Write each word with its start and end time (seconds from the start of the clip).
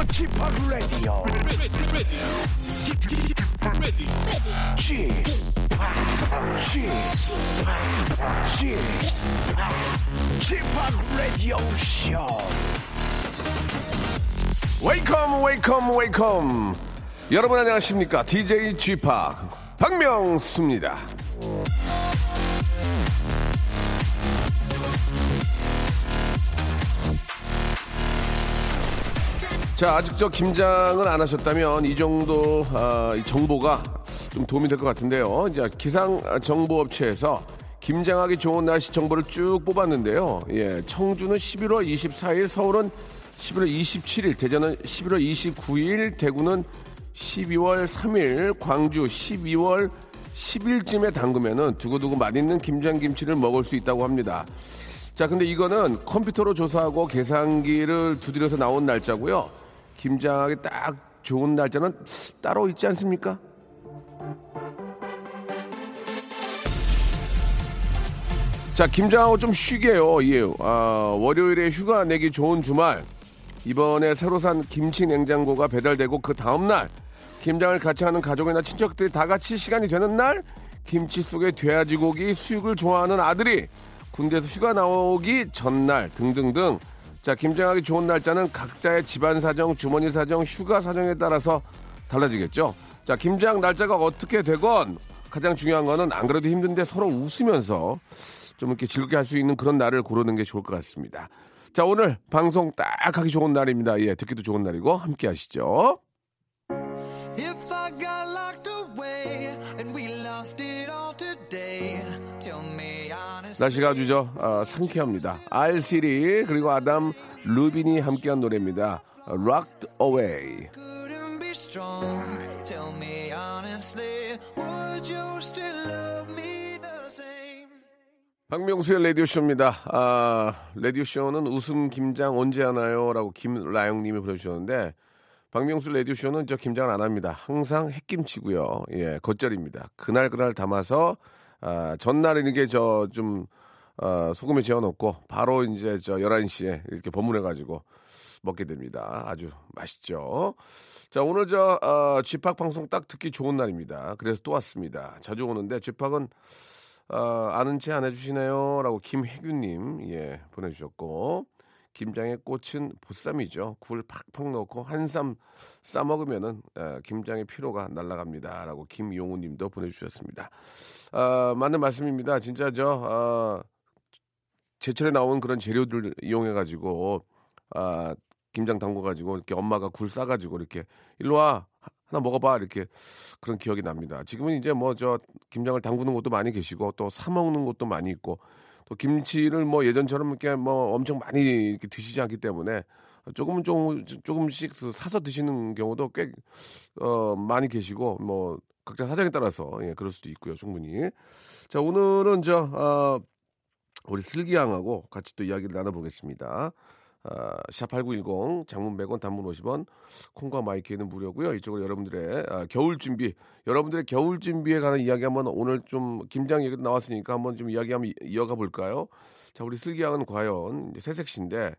Radio. 0.00 1.24
Chip, 4.76 5.24
Chip, 8.56 8.78
Chip 10.40 10.64
Radio 11.18 11.58
Show. 11.76 12.40
Welcome, 14.80 15.42
welcome, 15.42 15.90
welcome. 15.94 16.74
여러분 17.30 17.58
안녕하십니까? 17.58 18.24
DJ 18.24 18.78
Chip 18.78 19.06
박명수입니다. 19.76 21.19
자, 29.80 29.96
아직 29.96 30.14
저 30.14 30.28
김장을 30.28 31.08
안 31.08 31.22
하셨다면 31.22 31.86
이 31.86 31.96
정도 31.96 32.66
아, 32.74 33.14
이 33.16 33.24
정보가 33.24 33.82
좀 34.30 34.44
도움이 34.44 34.68
될 34.68 34.76
것 34.76 34.84
같은데요. 34.84 35.46
이제 35.50 35.66
기상 35.78 36.20
정보 36.42 36.82
업체에서 36.82 37.42
김장하기 37.80 38.36
좋은 38.36 38.66
날씨 38.66 38.92
정보를 38.92 39.24
쭉 39.24 39.64
뽑았는데요. 39.64 40.40
예, 40.50 40.82
청주는 40.84 41.34
11월 41.34 41.86
24일, 41.86 42.46
서울은 42.46 42.90
11월 43.38 43.70
27일, 43.70 44.36
대전은 44.36 44.76
11월 44.76 45.54
29일, 45.54 46.18
대구는 46.18 46.62
12월 47.14 47.86
3일, 47.86 48.58
광주 48.60 49.06
12월 49.06 49.88
10일쯤에 50.34 51.14
담그면은 51.14 51.78
두고두고 51.78 52.16
맛있는 52.16 52.58
김장김치를 52.58 53.34
먹을 53.34 53.64
수 53.64 53.76
있다고 53.76 54.04
합니다. 54.04 54.44
자, 55.14 55.26
근데 55.26 55.46
이거는 55.46 56.04
컴퓨터로 56.04 56.52
조사하고 56.52 57.06
계산기를 57.06 58.20
두드려서 58.20 58.58
나온 58.58 58.84
날짜고요. 58.84 59.59
김장하기 60.00 60.56
딱 60.62 60.96
좋은 61.22 61.54
날짜는 61.54 61.94
따로 62.40 62.70
있지 62.70 62.86
않습니까? 62.86 63.38
자, 68.72 68.86
김장하고 68.86 69.36
좀 69.36 69.52
쉬게요. 69.52 70.24
예. 70.24 70.40
아, 70.58 71.14
월요일에 71.20 71.68
휴가 71.68 72.04
내기 72.04 72.30
좋은 72.30 72.62
주말. 72.62 73.04
이번에 73.66 74.14
새로 74.14 74.38
산 74.38 74.62
김치 74.62 75.06
냉장고가 75.06 75.68
배달되고 75.68 76.20
그 76.20 76.32
다음날 76.32 76.88
김장을 77.42 77.78
같이 77.78 78.04
하는 78.04 78.22
가족이나 78.22 78.62
친척들이 78.62 79.12
다 79.12 79.26
같이 79.26 79.58
시간이 79.58 79.86
되는 79.86 80.16
날 80.16 80.42
김치 80.86 81.20
속에 81.20 81.50
돼지고기 81.50 82.32
수육을 82.32 82.74
좋아하는 82.74 83.20
아들이 83.20 83.66
군대에서 84.12 84.46
휴가 84.46 84.72
나오기 84.72 85.50
전날 85.52 86.08
등등등 86.08 86.78
자 87.22 87.34
김장하기 87.34 87.82
좋은 87.82 88.06
날짜는 88.06 88.50
각자의 88.52 89.04
집안 89.04 89.40
사정 89.40 89.76
주머니 89.76 90.10
사정 90.10 90.42
휴가 90.42 90.80
사정에 90.80 91.14
따라서 91.14 91.60
달라지겠죠? 92.08 92.74
자 93.04 93.16
김장 93.16 93.60
날짜가 93.60 93.96
어떻게 93.96 94.42
되건 94.42 94.98
가장 95.30 95.54
중요한 95.54 95.84
거는 95.84 96.12
안 96.12 96.26
그래도 96.26 96.48
힘든데 96.48 96.84
서로 96.84 97.06
웃으면서 97.06 97.98
좀 98.56 98.70
이렇게 98.70 98.86
즐겁게 98.86 99.16
할 99.16 99.24
수 99.24 99.38
있는 99.38 99.56
그런 99.56 99.78
날을 99.78 100.02
고르는 100.02 100.34
게 100.34 100.44
좋을 100.44 100.62
것 100.62 100.74
같습니다. 100.76 101.28
자 101.72 101.84
오늘 101.84 102.18
방송 102.30 102.72
딱 102.72 103.16
하기 103.16 103.30
좋은 103.30 103.52
날입니다. 103.52 104.00
예 104.00 104.14
듣기도 104.14 104.42
좋은 104.42 104.62
날이고 104.62 104.96
함께 104.96 105.28
하시죠 105.28 105.98
날씨가 113.60 113.90
아주 113.90 114.06
저 114.06 114.26
아, 114.38 114.64
상쾌합니다. 114.64 115.38
알시리 115.50 116.44
그리고 116.46 116.70
아담 116.70 117.12
루빈이 117.44 118.00
함께한 118.00 118.40
노래입니다. 118.40 119.02
Rocked 119.26 119.86
Away. 120.00 120.68
박명수의 128.48 129.02
라디오 129.02 129.26
쇼입니다. 129.26 129.74
아, 129.84 130.54
라디오 130.74 131.04
쇼는 131.04 131.46
웃음 131.46 131.90
김장 131.90 132.38
언제 132.38 132.62
하나요?라고 132.64 133.30
김라영님이 133.30 134.20
보내주셨는데 134.20 134.94
박명수 135.50 135.90
라디오 135.90 136.14
쇼는 136.14 136.46
저 136.46 136.56
김장을 136.56 136.90
안 136.90 137.02
합니다. 137.02 137.36
항상 137.36 137.90
햇김치고요. 137.90 138.84
예, 138.92 139.18
겉절입니다. 139.22 139.90
그날 139.96 140.30
그날 140.30 140.54
담아서 140.54 141.16
아, 141.60 141.96
전날에 141.98 142.42
이게 142.48 142.66
저좀 142.66 143.46
어, 143.98 144.32
소금에 144.34 144.62
재워놓고 144.62 145.16
바로 145.28 145.64
이제 145.64 145.98
저 145.98 146.14
11시에 146.14 146.82
이렇게 146.90 147.10
버무려가지고 147.10 147.82
먹게 148.42 148.64
됩니다. 148.64 149.24
아주 149.26 149.50
맛있죠. 149.74 150.54
자, 151.10 151.22
오늘 151.22 151.46
저, 151.46 151.78
어, 151.82 152.22
쥐팍 152.22 152.56
방송 152.56 152.88
딱 152.88 153.06
듣기 153.08 153.30
좋은 153.30 153.56
날입니다. 153.56 154.14
그래서 154.16 154.40
또 154.42 154.52
왔습니다. 154.52 155.16
자주 155.20 155.44
오는데 155.44 155.80
쥐팍은 155.80 156.28
어, 157.08 157.50
아는 157.52 157.78
체안 157.78 158.04
해주시네요. 158.04 158.82
라고 158.82 159.00
김혜규님, 159.00 160.08
예, 160.10 160.40
보내주셨고, 160.52 161.44
김장의 161.92 162.38
꽃은 162.44 162.92
보쌈이죠. 163.00 163.76
굴 163.80 164.02
팍팍 164.02 164.50
넣고 164.52 164.82
한 164.82 165.04
쌈 165.08 165.34
싸먹으면은, 165.82 166.62
에, 166.78 167.00
김장의 167.04 167.44
피로가 167.46 167.88
날아갑니다. 167.90 168.64
라고 168.64 168.84
김용우 168.86 169.36
님도 169.38 169.68
보내주셨습니다. 169.70 170.50
아, 171.12 171.54
맞는 171.56 171.80
말씀입니다. 171.80 172.38
진짜 172.40 172.70
저, 172.70 172.86
어, 172.92 173.62
제철에 174.78 175.10
나온 175.10 175.40
그런 175.40 175.58
재료들 175.58 176.14
이용해가지고, 176.22 177.24
아, 177.74 178.14
김장 178.52 178.78
담궈가지고, 178.78 179.36
이렇게 179.36 179.54
엄마가 179.54 179.88
굴 179.90 180.08
싸가지고, 180.08 180.58
이렇게, 180.58 180.84
일로 181.18 181.34
와. 181.36 181.66
하나 182.06 182.20
먹어봐. 182.20 182.56
이렇게 182.58 182.86
그런 183.40 183.56
기억이 183.58 183.82
납니다. 183.82 184.22
지금은 184.24 184.58
이제 184.58 184.72
뭐 184.72 184.94
저 184.94 185.18
김장을 185.50 185.80
담그는 185.80 186.12
곳도 186.12 186.28
많이 186.30 186.50
계시고, 186.50 186.92
또 186.92 187.08
사 187.08 187.30
먹는 187.30 187.64
곳도 187.64 187.86
많이 187.86 188.10
있고, 188.10 188.38
또 188.90 188.96
김치를 188.96 189.64
뭐 189.64 189.86
예전처럼 189.86 190.30
이렇게 190.30 190.56
뭐 190.56 190.94
엄청 190.94 191.18
많이 191.18 191.40
이렇게 191.42 191.86
드시지 191.86 192.20
않기 192.20 192.38
때문에 192.38 192.82
조금은 193.34 193.62
조금, 193.62 194.04
조금씩 194.04 194.74
사서 194.74 195.20
드시는 195.20 195.74
경우도 195.74 196.10
꽤, 196.10 196.32
어, 197.00 197.36
많이 197.36 197.68
계시고, 197.68 198.16
뭐, 198.18 198.58
각자 198.84 199.06
사정에 199.06 199.30
따라서, 199.30 199.70
예, 199.82 199.94
그럴 199.94 200.10
수도 200.10 200.30
있고요, 200.30 200.54
충분히. 200.54 201.10
자, 201.68 201.80
오늘은 201.80 202.42
저, 202.42 202.58
어, 202.58 203.20
우리 204.08 204.22
슬기양하고 204.22 205.02
같이 205.10 205.36
또 205.36 205.44
이야기를 205.44 205.74
나눠보겠습니다. 205.74 206.72
아, 207.22 207.56
샵8910 207.70 208.66
장문 208.66 208.96
100원 208.96 209.20
단문 209.20 209.44
50원 209.44 209.86
콩과 210.34 210.62
마이크는 210.62 211.08
무료고요. 211.08 211.54
이쪽으로 211.54 211.82
여러분들의 211.84 212.44
아, 212.48 212.66
겨울 212.70 212.98
준비 212.98 213.34
여러분들의 213.66 214.04
겨울 214.06 214.40
준비에 214.40 214.80
관한 214.80 215.00
이야기 215.00 215.24
한번 215.24 215.46
오늘 215.48 215.82
좀 215.84 216.26
김장 216.28 216.64
얘기 216.64 216.76
나왔으니까 216.76 217.34
한번 217.34 217.56
좀 217.56 217.68
이야기 217.68 217.92
한번 217.92 218.08
이- 218.10 218.14
이어가 218.22 218.54
볼까요? 218.54 219.06
자, 219.52 219.64
우리 219.64 219.76
슬기양은 219.76 220.24
과연 220.24 220.94
새색시인데 220.98 221.74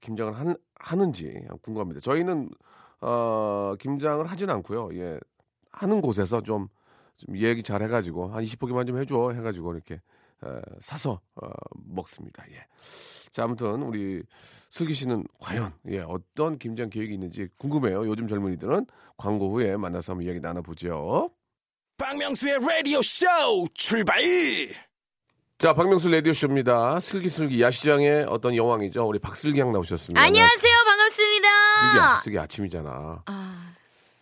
김장을 0.00 0.32
한, 0.32 0.56
하는지 0.74 1.40
궁금합니다. 1.62 2.00
저희는 2.00 2.50
어, 3.02 3.74
김장을 3.78 4.26
하진 4.26 4.50
않고요. 4.50 4.90
예. 4.94 5.20
하는 5.70 6.00
곳에서 6.00 6.42
좀, 6.42 6.66
좀 7.16 7.36
얘기 7.36 7.62
잘 7.62 7.82
해가지고 7.82 8.28
한 8.28 8.42
20포기만 8.42 8.86
좀 8.88 8.98
해줘 8.98 9.30
해가지고 9.32 9.72
이렇게 9.72 9.94
어, 9.94 9.98
사서 10.80 11.20
어, 11.36 11.48
먹습니다. 11.86 12.44
예. 12.50 12.66
자, 13.32 13.44
아무튼 13.44 13.82
우리 13.82 14.22
슬기 14.70 14.94
씨는 14.94 15.24
과연 15.40 15.72
예, 15.88 16.00
어떤 16.00 16.58
김장 16.58 16.90
계획이 16.90 17.14
있는지 17.14 17.48
궁금해요. 17.58 18.06
요즘 18.06 18.26
젊은이들은 18.28 18.86
광고 19.16 19.50
후에 19.50 19.76
만나서 19.76 20.12
한번 20.12 20.26
이야기 20.26 20.40
나눠보죠. 20.40 21.30
박명수의 21.98 22.58
라디오 22.60 23.02
쇼 23.02 23.26
출발! 23.74 24.20
자, 25.58 25.74
박명수 25.74 26.08
라디오 26.08 26.32
쇼입니다. 26.32 26.98
슬기슬기 27.00 27.60
야시장의 27.60 28.24
어떤 28.30 28.56
여왕이죠. 28.56 29.06
우리 29.06 29.18
박슬기 29.18 29.60
양 29.60 29.70
나오셨습니다. 29.72 30.18
안녕하세요. 30.18 30.74
반갑습니다. 30.86 31.48
슬기, 32.16 32.24
슬기 32.24 32.38
아침이잖아. 32.38 33.22
아, 33.26 33.69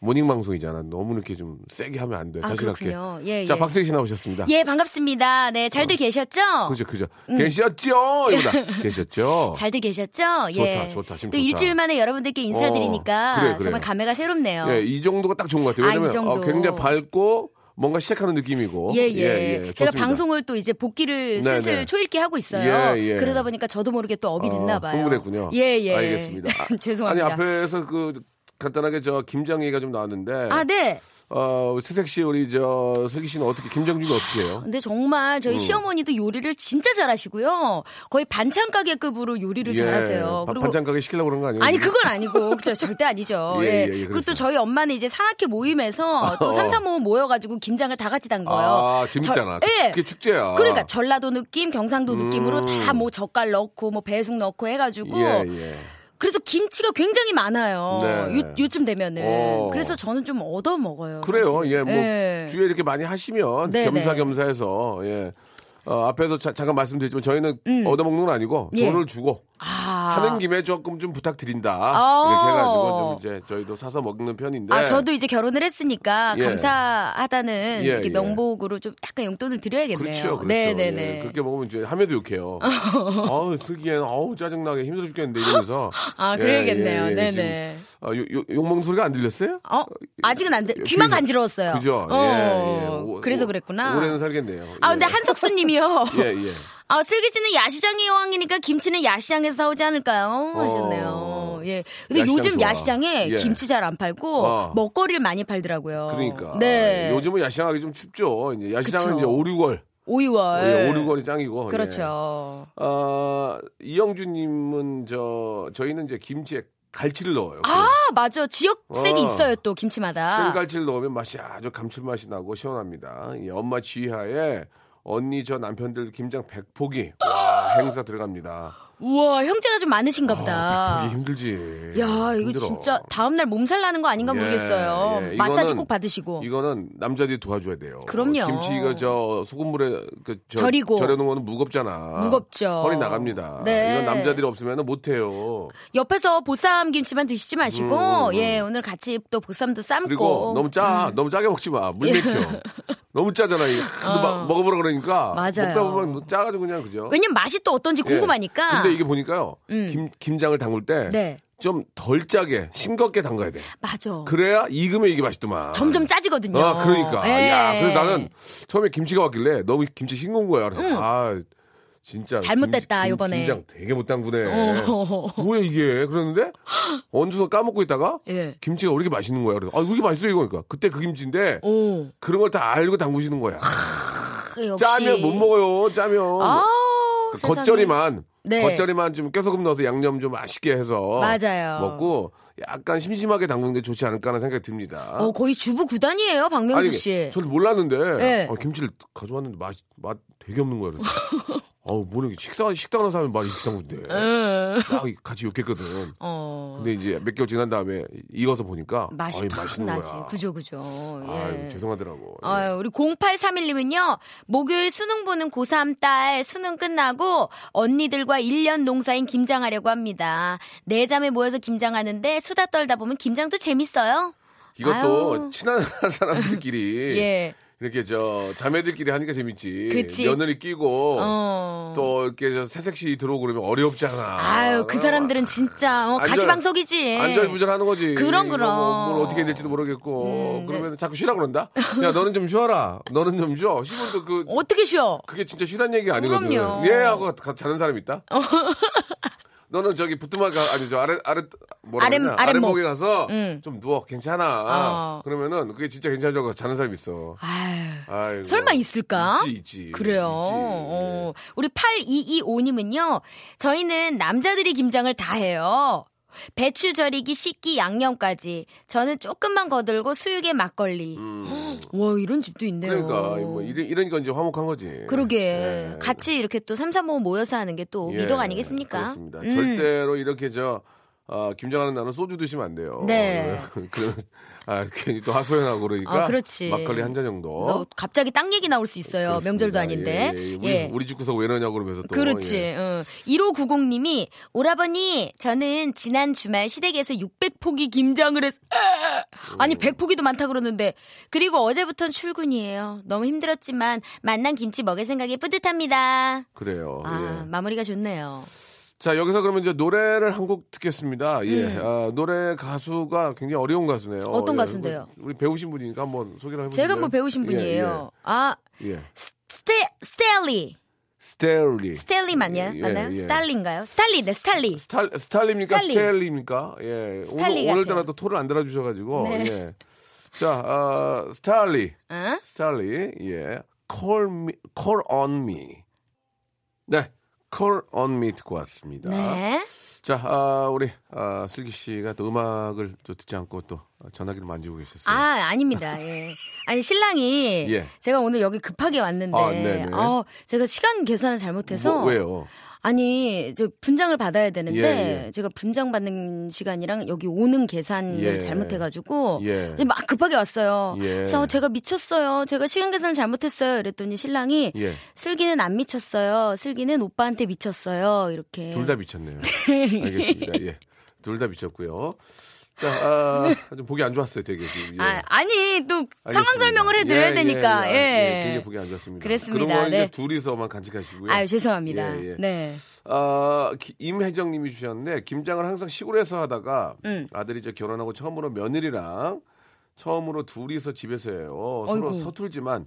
morning 0.00 0.28
방송이잖아. 0.28 0.82
너무 0.90 1.14
이렇게 1.14 1.34
좀 1.34 1.58
세게 1.68 1.98
하면 1.98 2.18
안 2.18 2.30
돼. 2.30 2.38
아, 2.42 2.48
다시 2.48 2.64
갈게. 2.64 2.84
그렇군요. 2.86 3.20
예, 3.24 3.44
자, 3.44 3.54
예. 3.54 3.58
박슬기 3.58 3.86
씨 3.86 3.92
나오셨습니다. 3.92 4.46
예, 4.48 4.62
반갑습니다. 4.62 5.50
네, 5.50 5.68
잘들 5.68 5.96
계셨죠? 5.96 6.68
그죠, 6.68 6.84
그죠. 6.84 7.06
계셨죠? 7.36 8.28
이거다. 8.30 8.50
계셨죠? 8.82 9.48
음. 9.50 9.54
잘들 9.54 9.80
계셨죠? 9.80 10.12
좋다, 10.12 10.50
예. 10.52 10.88
좋다. 10.90 11.16
지금 11.16 11.30
또 11.30 11.36
좋다. 11.36 11.38
일주일 11.38 11.74
만에 11.74 11.98
여러분들께 11.98 12.42
인사드리니까 12.42 13.32
어, 13.34 13.40
그래, 13.40 13.48
그래. 13.54 13.62
정말 13.62 13.80
감회가 13.80 14.14
새롭네요. 14.14 14.66
예, 14.70 14.82
이 14.82 15.02
정도가 15.02 15.34
딱 15.34 15.48
좋은 15.48 15.64
것 15.64 15.74
같아요. 15.74 15.86
아, 15.86 15.88
왜냐면 15.90 16.10
이 16.10 16.12
정도. 16.12 16.30
어, 16.30 16.40
굉장히 16.40 16.76
밝고 16.76 17.50
뭔가 17.74 17.98
시작하는 17.98 18.34
느낌이고. 18.34 18.92
예, 18.96 19.02
예. 19.08 19.56
제가 19.72 19.90
좋습니다. 19.90 19.98
방송을 20.06 20.42
또 20.42 20.54
이제 20.54 20.72
복귀를 20.72 21.40
네, 21.42 21.50
슬슬 21.50 21.76
네. 21.76 21.84
초읽기 21.84 22.18
하고 22.18 22.38
있어요. 22.38 22.96
예, 22.96 23.02
예. 23.02 23.16
그러다 23.16 23.42
보니까 23.42 23.66
저도 23.66 23.90
모르게 23.90 24.14
또 24.16 24.28
업이 24.30 24.48
됐나 24.48 24.76
어, 24.76 24.80
봐요. 24.80 24.96
흥분했군요. 24.96 25.50
예, 25.54 25.80
예. 25.80 25.94
알겠습니다. 25.96 26.50
아, 26.56 26.76
죄송합니다. 26.78 27.26
아니 27.26 27.34
앞에서 27.34 27.86
그 27.86 28.20
간단하게 28.62 29.00
저 29.02 29.22
김장 29.22 29.62
얘기가 29.62 29.78
좀 29.80 29.92
나왔는데 29.92 30.32
아, 30.50 30.64
네. 30.64 31.00
어, 31.30 31.76
세색 31.82 32.08
씨 32.08 32.22
우리 32.22 32.48
저 32.48 33.06
슬기 33.10 33.28
씨는 33.28 33.46
어떻게 33.46 33.68
김정중이 33.68 34.12
어떻게 34.16 34.42
해요? 34.48 34.60
근데 34.64 34.80
정말 34.80 35.40
저희 35.42 35.58
시어머니도 35.58 36.16
요리를 36.16 36.54
진짜 36.54 36.92
잘하시고요. 36.94 37.82
거의 38.08 38.24
반찬 38.24 38.70
가게급으로 38.70 39.38
요리를 39.40 39.76
잘하세요. 39.76 40.44
바- 40.46 40.52
반찬 40.54 40.84
가게 40.84 41.00
시키려고 41.02 41.28
그런 41.28 41.42
거 41.42 41.48
아니에요? 41.48 41.62
아니 41.62 41.76
그건 41.78 42.06
아니고 42.10 42.56
그죠 42.56 42.74
절대 42.74 43.04
아니죠. 43.04 43.58
예, 43.60 43.66
예, 43.66 43.70
예, 43.70 43.82
예, 44.00 44.04
그리고. 44.06 44.20
또 44.22 44.32
저희 44.32 44.56
엄마는 44.56 44.94
이제 44.94 45.08
산악회 45.10 45.46
모임에서 45.46 46.36
또 46.40 46.50
삼삼오오 46.52 47.00
모여가지고 47.00 47.58
김장을 47.58 47.96
다 47.98 48.08
같이 48.08 48.28
담 48.30 48.46
거예요. 48.46 48.60
아, 48.70 49.06
재밌잖아. 49.08 49.60
절- 49.60 49.68
예. 49.68 49.90
그게 49.90 50.02
축제야. 50.02 50.54
그러니까 50.54 50.86
전라도 50.86 51.30
느낌, 51.30 51.70
경상도 51.70 52.14
느낌으로 52.16 52.60
음. 52.60 52.86
다뭐 52.86 53.10
젓갈 53.10 53.50
넣고 53.50 53.90
뭐 53.90 54.00
배숙 54.00 54.34
넣고 54.36 54.66
해가지고 54.66 55.18
예, 55.20 55.44
예. 55.46 55.74
그래서 56.18 56.38
김치가 56.40 56.90
굉장히 56.92 57.32
많아요. 57.32 58.00
네. 58.02 58.40
요, 58.40 58.54
요쯤 58.58 58.84
되면은 58.84 59.22
어. 59.24 59.70
그래서 59.72 59.94
저는 59.96 60.24
좀 60.24 60.40
얻어 60.42 60.76
먹어요. 60.76 61.20
그래요. 61.22 61.58
사실. 61.60 61.72
예, 61.72 61.82
뭐 61.82 61.92
예. 61.94 62.46
주위에 62.50 62.66
이렇게 62.66 62.82
많이 62.82 63.04
하시면 63.04 63.70
네, 63.70 63.84
겸사겸사해서 63.84 65.00
예. 65.04 65.32
어, 65.84 66.04
앞에도 66.04 66.36
자- 66.36 66.52
잠깐 66.52 66.74
말씀드렸지만 66.74 67.22
저희는 67.22 67.58
얻어먹는 67.86 68.26
건 68.26 68.34
아니고 68.34 68.70
음. 68.74 68.78
예. 68.78 68.90
돈을 68.90 69.06
주고 69.06 69.42
아. 69.60 70.14
하는 70.16 70.38
김에 70.38 70.62
조금 70.62 70.98
좀 70.98 71.12
부탁드린다. 71.12 71.72
아. 71.72 72.24
이렇게 72.28 72.50
해가지고 72.58 72.98
좀 72.98 73.18
이제 73.18 73.40
저희도 73.46 73.76
사서 73.76 74.02
먹는 74.02 74.36
편인데. 74.36 74.74
아, 74.74 74.84
저도 74.84 75.12
이제 75.12 75.26
결혼을 75.26 75.62
했으니까 75.62 76.34
예. 76.38 76.42
감사하다는 76.44 77.80
예, 77.82 77.86
이렇게 77.86 78.06
예. 78.06 78.10
명목으로 78.10 78.78
좀 78.78 78.92
약간 79.04 79.24
용돈을 79.26 79.60
드려야겠네요. 79.60 79.98
그렇죠, 79.98 80.28
그렇죠. 80.38 80.46
네네네. 80.46 81.16
예, 81.16 81.20
그렇게 81.20 81.42
먹으면 81.42 81.66
이제 81.66 81.82
하면도 81.82 82.14
욕해요. 82.14 82.58
아우 83.30 83.56
슬기엔 83.58 84.02
아우 84.02 84.34
짜증나게 84.36 84.84
힘들어 84.84 85.06
죽겠는데 85.06 85.40
이러면서. 85.40 85.90
아, 86.16 86.34
예, 86.34 86.38
그래야겠네요. 86.38 87.04
예, 87.06 87.10
예, 87.10 87.14
네네. 87.14 87.76
어, 88.02 88.10
욕, 88.14 88.30
욕- 88.32 88.50
욕먹는 88.50 88.82
소리가 88.84 89.04
안 89.04 89.12
들렸어요? 89.12 89.60
어? 89.70 89.84
아직은 90.22 90.54
안 90.54 90.66
돼. 90.66 90.74
귀만 90.86 91.10
간지러웠어요. 91.10 91.72
그죠? 91.72 92.06
어, 92.08 92.14
예, 92.16 92.84
예. 92.84 92.86
오- 92.88 93.20
그래서 93.20 93.44
오- 93.44 93.46
그랬구나. 93.48 93.96
올해는 93.96 94.18
살겠네요. 94.18 94.64
아, 94.80 94.90
근데 94.90 95.06
예. 95.06 95.10
한석수 95.12 95.48
님이요. 95.54 96.04
예, 96.18 96.24
예. 96.46 96.52
아, 96.90 97.02
슬기 97.02 97.28
씨는 97.30 97.54
야시장이 97.54 98.06
여왕이니까 98.06 98.58
김치는 98.60 99.04
야시장에서 99.04 99.56
사오지 99.56 99.84
않을까요? 99.84 100.52
어. 100.54 100.60
하셨네요. 100.62 101.60
예. 101.64 101.84
근데 102.06 102.20
야시장 102.20 102.36
요즘 102.36 102.58
좋아. 102.58 102.68
야시장에 102.70 103.28
예. 103.30 103.36
김치 103.36 103.66
잘 103.66 103.84
안 103.84 103.96
팔고 103.96 104.44
어. 104.46 104.72
먹거리를 104.74 105.20
많이 105.20 105.44
팔더라고요. 105.44 106.08
그러니까. 106.12 106.58
네. 106.58 107.10
요즘은 107.12 107.42
야시장하기 107.42 107.80
좀 107.82 107.92
춥죠. 107.92 108.54
이제 108.54 108.72
야시장은 108.74 109.16
그쵸. 109.16 109.18
이제 109.18 109.26
5, 109.26 109.36
6월. 109.44 109.80
5, 110.06 110.18
6월. 110.18 110.62
예, 110.64 110.88
5, 110.88 110.94
6월이 110.94 111.24
짱이고. 111.24 111.66
예. 111.66 111.68
그렇죠. 111.68 112.66
어, 112.76 113.58
이영주님은 113.80 115.04
저, 115.06 115.68
저희는 115.74 116.06
이제 116.06 116.18
김치에 116.18 116.62
갈치를 116.92 117.34
넣어요. 117.34 117.60
아, 117.64 117.86
맞아. 118.14 118.46
지역색이 118.46 119.20
어. 119.20 119.24
있어요, 119.24 119.54
또 119.56 119.74
김치마다. 119.74 120.44
생갈치를 120.44 120.86
넣으면 120.86 121.12
맛이 121.12 121.38
아주 121.38 121.70
감칠맛이 121.70 122.28
나고 122.28 122.54
시원합니다. 122.54 123.34
이 123.42 123.50
엄마 123.50 123.80
지하에 123.82 124.64
언니 125.08 125.42
저 125.42 125.56
남편들 125.56 126.12
김장 126.12 126.42
100포기 126.42 127.12
와 127.24 127.76
행사 127.78 128.02
들어갑니다. 128.02 128.74
우와, 129.00 129.44
형제가 129.44 129.78
좀 129.78 129.90
많으신가 129.90 130.34
보다. 130.34 131.02
100포기 131.04 131.12
힘들지. 131.12 131.52
야, 132.00 132.34
이거 132.34 132.50
힘들어. 132.50 132.58
진짜 132.58 133.00
다음날 133.08 133.46
몸살 133.46 133.80
나는 133.80 134.02
거 134.02 134.08
아닌가 134.08 134.34
예, 134.34 134.38
모르겠어요. 134.40 135.20
예. 135.32 135.36
마사지 135.36 135.74
꼭 135.74 135.86
받으시고. 135.86 136.40
이거는 136.42 136.88
남자들이 136.98 137.38
도와줘야 137.38 137.76
돼요. 137.76 138.00
그럼요. 138.08 138.44
김치 138.46 138.74
이거 138.76 138.96
저 138.96 139.44
소금물에 139.46 140.04
그 140.24 140.38
저, 140.48 140.58
절이고. 140.58 140.96
절여놓은 140.96 141.28
거는 141.28 141.44
무겁잖아. 141.44 142.18
무겁죠. 142.22 142.82
허리 142.84 142.96
나갑니다. 142.96 143.62
네. 143.64 143.92
이건 143.92 144.04
남자들이 144.04 144.44
없으면 144.44 144.84
못해요. 144.84 145.68
옆에서 145.94 146.40
보쌈 146.40 146.90
김치만 146.90 147.28
드시지 147.28 147.54
마시고, 147.54 148.30
음. 148.30 148.34
예, 148.34 148.58
오늘 148.58 148.82
같이 148.82 149.20
또 149.30 149.38
보쌈도 149.40 149.80
삶고. 149.80 150.08
그리고 150.08 150.52
너무 150.56 150.72
짜, 150.72 151.12
너무 151.14 151.30
짜게 151.30 151.46
먹지 151.46 151.70
마. 151.70 151.92
물 151.92 152.10
맥혀. 152.10 152.30
너무 153.12 153.32
짜잖아. 153.32 153.66
이거 153.66 153.82
하도 153.82 154.20
막 154.20 154.46
먹어보라 154.46 154.76
그러니까. 154.76 155.30
어. 155.30 155.34
맞아요. 155.34 155.68
먹다 155.68 155.82
보면 155.82 156.12
뭐 156.12 156.22
짜가지고 156.26 156.60
그냥 156.66 156.82
그죠. 156.82 157.08
왜냐면 157.10 157.34
맛이 157.34 157.62
또 157.64 157.72
어떤지 157.72 158.02
예. 158.04 158.08
궁금하니까. 158.10 158.82
근데 158.82 158.94
이게 158.94 159.04
보니까요. 159.04 159.56
김, 159.68 160.10
김장을 160.18 160.58
담글 160.58 160.86
때. 160.86 161.10
네. 161.10 161.38
좀덜 161.60 162.24
짜게, 162.26 162.70
싱겁게 162.72 163.20
담가야 163.22 163.50
돼. 163.50 163.60
맞아. 163.80 164.22
그래야 164.26 164.66
익으면 164.70 165.08
이게 165.08 165.22
맛있더만. 165.22 165.72
점점 165.72 166.06
짜지거든요. 166.06 166.58
아, 166.64 166.84
그러니까. 166.84 167.28
예. 167.28 167.50
야, 167.50 167.80
그래서 167.80 168.04
나는 168.04 168.28
처음에 168.68 168.88
김치가 168.90 169.22
왔길래 169.22 169.62
너무 169.62 169.84
김치 169.92 170.14
싱거운 170.14 170.48
거야. 170.48 170.68
그래서 170.70 171.02
아, 171.02 171.36
진짜. 172.02 172.38
잘못됐다, 172.40 173.02
김- 173.04 173.10
요번에. 173.10 173.38
김장 173.38 173.62
되게 173.66 173.92
못 173.94 174.06
담그네. 174.06 174.44
어. 174.86 175.26
뭐야, 175.42 175.60
이게. 175.60 176.06
그러는데, 176.06 176.52
얹어서 177.12 177.48
까먹고 177.48 177.82
있다가, 177.82 178.18
예. 178.28 178.54
김치가 178.60 178.92
왜 178.92 178.96
이렇게 178.96 179.10
맛있는 179.10 179.44
거야. 179.44 179.58
그래서, 179.58 179.76
아, 179.76 179.80
왜 179.80 179.86
이렇게 179.86 180.02
맛있어, 180.02 180.28
이거. 180.28 180.48
그러니까. 180.48 180.62
그때 180.68 180.88
그 180.88 181.00
김치인데, 181.00 181.60
오. 181.62 182.06
그런 182.20 182.40
걸 182.40 182.50
다 182.50 182.72
알고 182.72 182.96
담그시는 182.96 183.40
거야. 183.40 183.58
그 184.54 184.66
역시. 184.66 184.84
짜면 184.84 185.20
못 185.20 185.32
먹어요, 185.34 185.92
짜면. 185.92 186.40
아우, 186.40 186.64
그. 187.32 187.40
겉절이만, 187.42 188.24
네. 188.44 188.62
겉절이만 188.62 189.12
좀 189.12 189.30
깨소금 189.30 189.62
넣어서 189.64 189.84
양념 189.84 190.18
좀 190.20 190.32
맛있게 190.32 190.72
해서. 190.72 191.20
맞아요. 191.20 191.80
먹고, 191.80 192.32
약간 192.66 192.98
심심하게 192.98 193.46
담그는 193.46 193.74
게 193.74 193.82
좋지 193.82 194.04
않을까 194.06 194.30
하는 194.30 194.40
생각이 194.40 194.62
듭니다. 194.62 195.14
어, 195.18 195.30
거의 195.30 195.54
주부 195.54 195.86
구단이에요, 195.86 196.48
박명수 196.48 196.90
씨. 196.92 197.30
저는 197.32 197.48
몰랐는데 197.48 198.16
네. 198.16 198.48
아, 198.50 198.54
김치를 198.54 198.88
가져왔는데 199.14 199.58
맛, 199.58 199.76
맛 199.96 200.16
되게 200.48 200.60
없는 200.62 200.80
거야. 200.80 200.92
그래서 200.92 201.10
어우, 201.82 202.04
뭐는 202.10 202.34
식사 202.38 202.72
식당하는 202.74 203.10
사람이 203.10 203.32
맛 203.32 203.44
이렇게 203.46 203.62
담근데. 203.64 203.96
막 204.90 205.04
같이 205.24 205.46
욕했거든. 205.46 206.12
어. 206.18 206.74
근데 206.78 206.92
이제 206.92 207.18
몇 207.24 207.34
개월 207.34 207.46
지난 207.46 207.70
다음에 207.70 208.04
익어서 208.30 208.62
보니까 208.62 209.08
맛이 209.12 209.48
탁 209.48 209.62
맛있는 209.62 209.86
나지. 209.86 210.10
거야. 210.10 210.26
그죠, 210.26 210.52
그죠. 210.52 210.80
아유, 211.26 211.64
예. 211.64 211.68
죄송하더라고. 211.70 212.36
예. 212.42 212.46
아유, 212.46 212.76
우리 212.76 212.90
0831님은요, 212.90 214.18
목요일 214.46 214.90
수능 214.90 215.24
보는 215.24 215.50
고3 215.50 215.98
딸 215.98 216.44
수능 216.44 216.76
끝나고 216.76 217.48
언니들과 217.72 218.38
1년 218.40 218.82
농사인 218.82 219.24
김장하려고 219.24 219.88
합니다. 219.88 220.58
네 220.84 221.06
자매 221.06 221.30
모여서 221.30 221.56
김장하는데 221.58 222.40
수다 222.40 222.66
떨다 222.66 222.96
보면 222.96 223.16
김장도 223.16 223.56
재밌어요. 223.56 224.34
이것도 224.78 225.32
아유. 225.32 225.50
친한 225.52 225.80
사람들끼리 226.12 227.18
예. 227.18 227.54
이렇게 227.80 228.02
저 228.04 228.52
자매들끼리 228.56 229.12
하니까 229.12 229.32
재밌지. 229.32 229.90
그치. 229.92 230.24
며느리 230.24 230.58
끼고 230.58 231.18
어. 231.20 231.92
또 231.94 232.24
이렇게 232.24 232.52
저 232.52 232.66
새색시 232.66 233.16
들어오고 233.16 233.42
그러면 233.46 233.64
어렵잖아. 233.64 234.36
아유, 234.40 234.84
그 234.88 234.98
사람들은 234.98 235.46
진짜 235.46 236.12
어, 236.12 236.18
가시방석이지. 236.18 237.18
안절부절하는 237.20 237.86
거지. 237.86 238.16
그럼, 238.16 238.48
그럼. 238.48 238.74
뭐, 238.74 239.08
뭘 239.10 239.22
어떻게 239.24 239.38
해야 239.42 239.46
될지도 239.46 239.68
모르겠고. 239.68 240.62
음, 240.62 240.66
그러면 240.66 240.96
자꾸 240.96 241.14
쉬라 241.14 241.34
그런다. 241.34 241.70
야 242.02 242.10
너는 242.10 242.32
좀 242.34 242.48
쉬어라. 242.48 242.98
너는 243.12 243.38
좀 243.38 243.54
쉬어. 243.54 243.84
쉬면 243.84 244.10
또그 244.10 244.44
어떻게 244.48 244.84
쉬어? 244.84 245.20
그게 245.28 245.44
진짜 245.46 245.64
쉬란 245.64 245.94
얘기가 245.94 246.16
아니거든. 246.16 246.48
그럼요. 246.48 246.84
예 246.88 246.94
하고 247.04 247.32
가- 247.36 247.54
자는 247.54 247.78
사람 247.78 247.96
있다. 247.96 248.22
너는 249.70 249.94
저기 249.96 250.18
부뚜막 250.18 250.54
가 250.54 250.72
아니 250.72 250.88
저 250.88 250.98
아래 250.98 251.18
아래 251.24 251.42
뭐라 251.82 252.06
아랫- 252.06 252.18
그러냐 252.18 252.34
아랫목. 252.38 252.40
아랫목에 252.70 252.82
가서 252.82 253.26
응. 253.30 253.60
좀 253.62 253.80
누워 253.80 254.04
괜찮아. 254.04 254.64
어. 254.66 255.20
그러면은 255.24 255.68
그게 255.74 255.88
진짜 255.88 256.08
괜찮다고 256.10 256.54
자는 256.54 256.76
사람 256.76 256.94
있어. 256.94 257.36
아유. 258.06 258.42
설마 258.44 258.72
있을까? 258.72 259.38
있지 259.44 259.50
있지. 259.58 259.92
그래요. 259.92 260.40
있지. 260.44 260.52
예. 260.54 260.56
어. 260.56 261.32
우리 261.56 261.68
8225님은요, 261.68 263.20
저희는 263.58 264.16
남자들이 264.18 264.72
김장을 264.72 265.14
다 265.14 265.34
해요. 265.34 266.04
배추 266.54 266.92
절이기, 266.92 267.34
씻기, 267.34 267.78
양념까지. 267.78 268.66
저는 268.86 269.18
조금만 269.18 269.68
거들고 269.68 270.14
수육에 270.14 270.52
막걸리. 270.52 271.18
와, 271.92 272.14
이런 272.18 272.42
집도 272.42 272.66
있네요. 272.66 272.92
음. 272.92 273.06
그러니까 273.06 273.36
뭐 273.46 273.62
이런 273.62 273.86
이런 273.86 274.08
건 274.08 274.22
이제 274.22 274.30
화목한 274.30 274.66
거지. 274.66 275.04
그러게. 275.08 275.38
예. 275.38 275.98
같이 276.00 276.36
이렇게 276.36 276.58
또 276.58 276.74
삼삼오오 276.74 277.20
모여서 277.20 277.56
하는 277.56 277.76
게또 277.76 278.10
예, 278.14 278.18
미덕 278.18 278.40
아니겠습니까? 278.40 278.98
그렇습니다. 278.98 279.38
음. 279.40 279.54
절대로 279.54 280.16
이렇게 280.16 280.50
저 280.50 280.82
어, 281.30 281.52
김장하는 281.56 281.92
날은 281.94 282.12
소주 282.12 282.36
드시면 282.38 282.64
안 282.64 282.74
돼요. 282.74 283.04
네. 283.06 283.60
그런 283.90 284.14
아, 284.64 284.84
괜히 284.92 285.20
또 285.22 285.32
하소연하고 285.32 285.80
그러니까 285.80 286.24
아, 286.24 286.26
그렇지. 286.26 286.68
막걸리 286.70 287.00
한 287.02 287.14
잔 287.14 287.24
정도. 287.24 287.66
너 287.66 287.86
갑자기 287.96 288.30
땅 288.30 288.52
얘기 288.52 288.68
나올 288.68 288.86
수 288.86 288.98
있어요. 288.98 289.28
그렇습니다. 289.28 289.50
명절도 289.50 289.78
아닌데. 289.78 290.32
예, 290.34 290.38
예. 290.38 290.54
우리, 290.56 290.66
예. 290.68 290.90
우리 290.92 291.06
집 291.06 291.16
구석 291.18 291.36
왜 291.36 291.44
이러냐고 291.46 291.72
그러면서 291.74 292.02
또. 292.02 292.08
그렇지. 292.08 292.56
예. 292.56 292.76
어. 292.76 293.02
1590님이 293.26 294.28
오라버니 294.52 295.32
저는 295.38 295.94
지난 295.94 296.34
주말 296.34 296.68
시댁에서 296.68 297.14
600포기 297.14 297.90
김장을 297.90 298.44
했. 298.44 298.54
아니 299.58 299.74
100포기도 299.74 300.22
많다 300.22 300.46
그러는데 300.48 300.94
그리고 301.30 301.58
어제부턴 301.64 302.10
출근이에요. 302.10 303.00
너무 303.04 303.24
힘들었지만 303.26 304.00
맛난 304.22 304.54
김치 304.54 304.82
먹을 304.82 305.04
생각에 305.06 305.36
뿌듯합니다. 305.36 306.42
그래요. 306.54 307.02
아 307.04 307.40
예. 307.44 307.48
마무리가 307.50 307.84
좋네요. 307.84 308.44
자, 308.98 309.16
여기서 309.16 309.42
그러면 309.42 309.62
이제 309.62 309.72
노래를 309.72 310.32
한 310.32 310.46
곡 310.48 310.70
듣겠습니다. 310.70 311.44
예. 311.46 311.64
음. 311.64 311.78
아, 311.84 312.10
노래 312.14 312.56
가수가 312.56 313.34
굉장히 313.34 313.62
어려운 313.62 313.86
가수네요. 313.86 314.22
어떤 314.24 314.54
예. 314.54 314.58
가수인데요? 314.58 315.06
우리 315.18 315.34
배우신 315.34 315.70
분이니까 315.70 316.02
한번 316.02 316.36
소개를 316.38 316.64
해보실래요? 316.64 316.88
제가 316.88 316.98
뭐 316.98 317.08
배우신 317.08 317.44
분이에요. 317.46 318.10
아 318.24 318.56
예. 318.82 318.92
예. 318.92 319.00
스테 319.14 319.72
스텔리 320.02 320.76
스텔리. 321.18 321.96
스텔리 321.96 322.36
맞냐? 322.36 322.74
예, 322.74 322.80
맞나요? 322.80 323.12
예. 323.12 323.16
스탈리인가요? 323.16 323.84
스탈리 323.84 324.22
네 324.22 324.32
스탈리. 324.32 324.78
스탈, 324.78 325.10
스탈리입니까? 325.16 325.78
스탈리. 325.78 325.94
스텔리입니까? 325.94 326.76
예. 326.80 327.24
스탈리 327.26 327.62
오늘, 327.64 327.72
오늘따라. 327.72 328.02
또 328.04 328.12
토를 328.14 328.36
안 328.38 328.48
달아주셔가지고. 328.48 329.28
네. 329.28 329.44
예. 329.48 329.74
자, 330.38 330.60
어, 330.60 331.30
스타일리. 331.32 331.92
응? 332.10 332.38
스타일리. 332.44 333.12
예. 333.20 333.60
Call 333.92 334.24
me, 334.26 334.52
call 334.78 335.02
on 335.10 335.42
me. 335.42 335.82
네. 336.86 337.10
Call 337.56 337.80
on 337.92 338.16
me 338.16 338.32
듣고 338.32 338.56
왔습니다. 338.56 339.10
네. 339.10 339.64
자, 340.02 340.20
아, 340.24 340.68
우리 340.72 340.90
아, 341.10 341.46
슬기 341.48 341.70
씨가 341.70 342.12
또 342.14 342.28
음악을 342.28 342.94
또 343.04 343.14
듣지 343.14 343.36
않고 343.36 343.62
또 343.62 343.80
전화기를 344.12 344.46
만지고 344.46 344.76
계셨어요. 344.76 345.14
아, 345.14 345.48
아닙니다. 345.48 346.00
예. 346.00 346.34
아니, 346.66 346.82
신랑이 346.82 347.66
예. 347.70 347.86
제가 348.00 348.20
오늘 348.20 348.40
여기 348.40 348.58
급하게 348.58 349.00
왔는데, 349.00 349.38
아, 349.38 349.50
네네. 349.50 349.94
어, 349.94 350.24
제가 350.46 350.66
시간 350.66 351.04
계산을 351.04 351.38
잘못해서. 351.38 352.00
뭐, 352.00 352.04
왜요? 352.04 352.46
아니, 352.80 353.54
저 353.56 353.68
분장을 353.80 354.16
받아야 354.16 354.50
되는데, 354.50 354.78
예, 354.80 355.26
예. 355.26 355.30
제가 355.32 355.48
분장 355.54 355.90
받는 355.92 356.48
시간이랑 356.50 357.08
여기 357.08 357.26
오는 357.26 357.66
계산을 357.66 358.22
예. 358.22 358.38
잘못해가지고, 358.38 359.40
예. 359.44 359.74
막 359.84 360.06
급하게 360.06 360.36
왔어요. 360.36 360.96
예. 361.00 361.02
그래서 361.14 361.46
제가 361.46 361.68
미쳤어요. 361.68 362.44
제가 362.46 362.66
시간 362.66 362.90
계산을 362.90 363.14
잘못했어요. 363.14 363.80
이랬더니 363.80 364.16
신랑이, 364.16 364.72
예. 364.76 364.92
슬기는 365.16 365.58
안 365.60 365.76
미쳤어요. 365.76 366.56
슬기는 366.56 367.02
오빠한테 367.02 367.46
미쳤어요. 367.46 368.30
이렇게. 368.32 368.70
둘 368.70 368.86
다 368.86 368.94
미쳤네요. 368.96 369.38
알겠습니다. 369.68 370.52
예. 370.62 370.78
둘 371.22 371.38
다 371.38 371.46
미쳤고요. 371.48 372.14
자, 372.80 372.88
아, 373.08 373.54
좀 373.76 373.86
보기 373.86 374.02
안 374.02 374.14
좋았어요, 374.14 374.44
되게. 374.44 374.64
지금. 374.64 374.94
예. 374.94 374.98
아, 375.02 375.20
아니, 375.26 375.84
또 375.88 376.06
상황. 376.24 376.44
설명을 376.58 376.98
해드려야 377.00 377.30
예, 377.30 377.34
되니까, 377.34 377.90
예, 377.90 377.94
예. 377.94 377.98
예, 378.38 378.42
굉장히 378.44 378.62
보기 378.64 378.78
안 378.78 378.88
좋았습니다. 378.88 379.22
그랬습니다. 379.24 379.66
그런 379.66 379.82
거 379.82 379.88
이제 379.88 379.98
네. 379.98 380.10
둘이서만 380.10 380.68
간직하시고요. 380.68 381.30
아유, 381.32 381.46
죄송합니다. 381.46 382.16
예, 382.20 382.30
예. 382.30 382.36
네. 382.38 382.74
아, 383.04 383.72
기- 383.80 383.94
임혜정 383.98 384.50
님이 384.52 384.70
주셨는데 384.70 385.22
김장을 385.24 385.64
항상 385.64 385.88
시골에서 385.88 386.40
하다가 386.42 386.94
음. 387.04 387.26
아들이 387.32 387.58
이제 387.58 387.72
결혼하고 387.72 388.12
처음으로 388.12 388.50
며느리랑 388.50 389.40
처음으로 389.96 390.44
둘이서 390.44 390.92
집에서 390.92 391.30
해요. 391.30 391.84
서로 391.88 392.08
어이구. 392.10 392.18
서툴지만 392.22 392.86